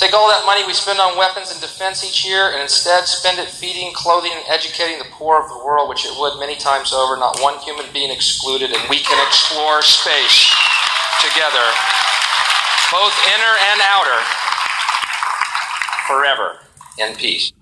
Take 0.00 0.14
all 0.14 0.30
that 0.30 0.46
money 0.46 0.64
we 0.64 0.72
spend 0.72 0.98
on 0.98 1.18
weapons 1.18 1.52
and 1.52 1.60
defense 1.60 2.02
each 2.02 2.24
year 2.24 2.52
and 2.52 2.62
instead 2.62 3.04
spend 3.04 3.38
it 3.38 3.50
feeding, 3.50 3.92
clothing, 3.92 4.32
and 4.32 4.40
educating 4.48 4.96
the 4.96 5.04
poor 5.12 5.38
of 5.38 5.50
the 5.50 5.58
world, 5.58 5.90
which 5.90 6.06
it 6.06 6.18
would 6.18 6.40
many 6.40 6.56
times 6.56 6.94
over, 6.94 7.18
not 7.18 7.38
one 7.40 7.58
human 7.58 7.84
being 7.92 8.10
excluded, 8.10 8.72
and 8.72 8.88
we 8.88 9.00
can 9.00 9.26
explore 9.28 9.82
space 9.82 10.48
together, 11.20 11.66
both 12.90 13.12
inner 13.36 13.54
and 13.60 13.80
outer, 13.84 14.16
forever 16.08 16.64
in 16.96 17.14
peace. 17.16 17.52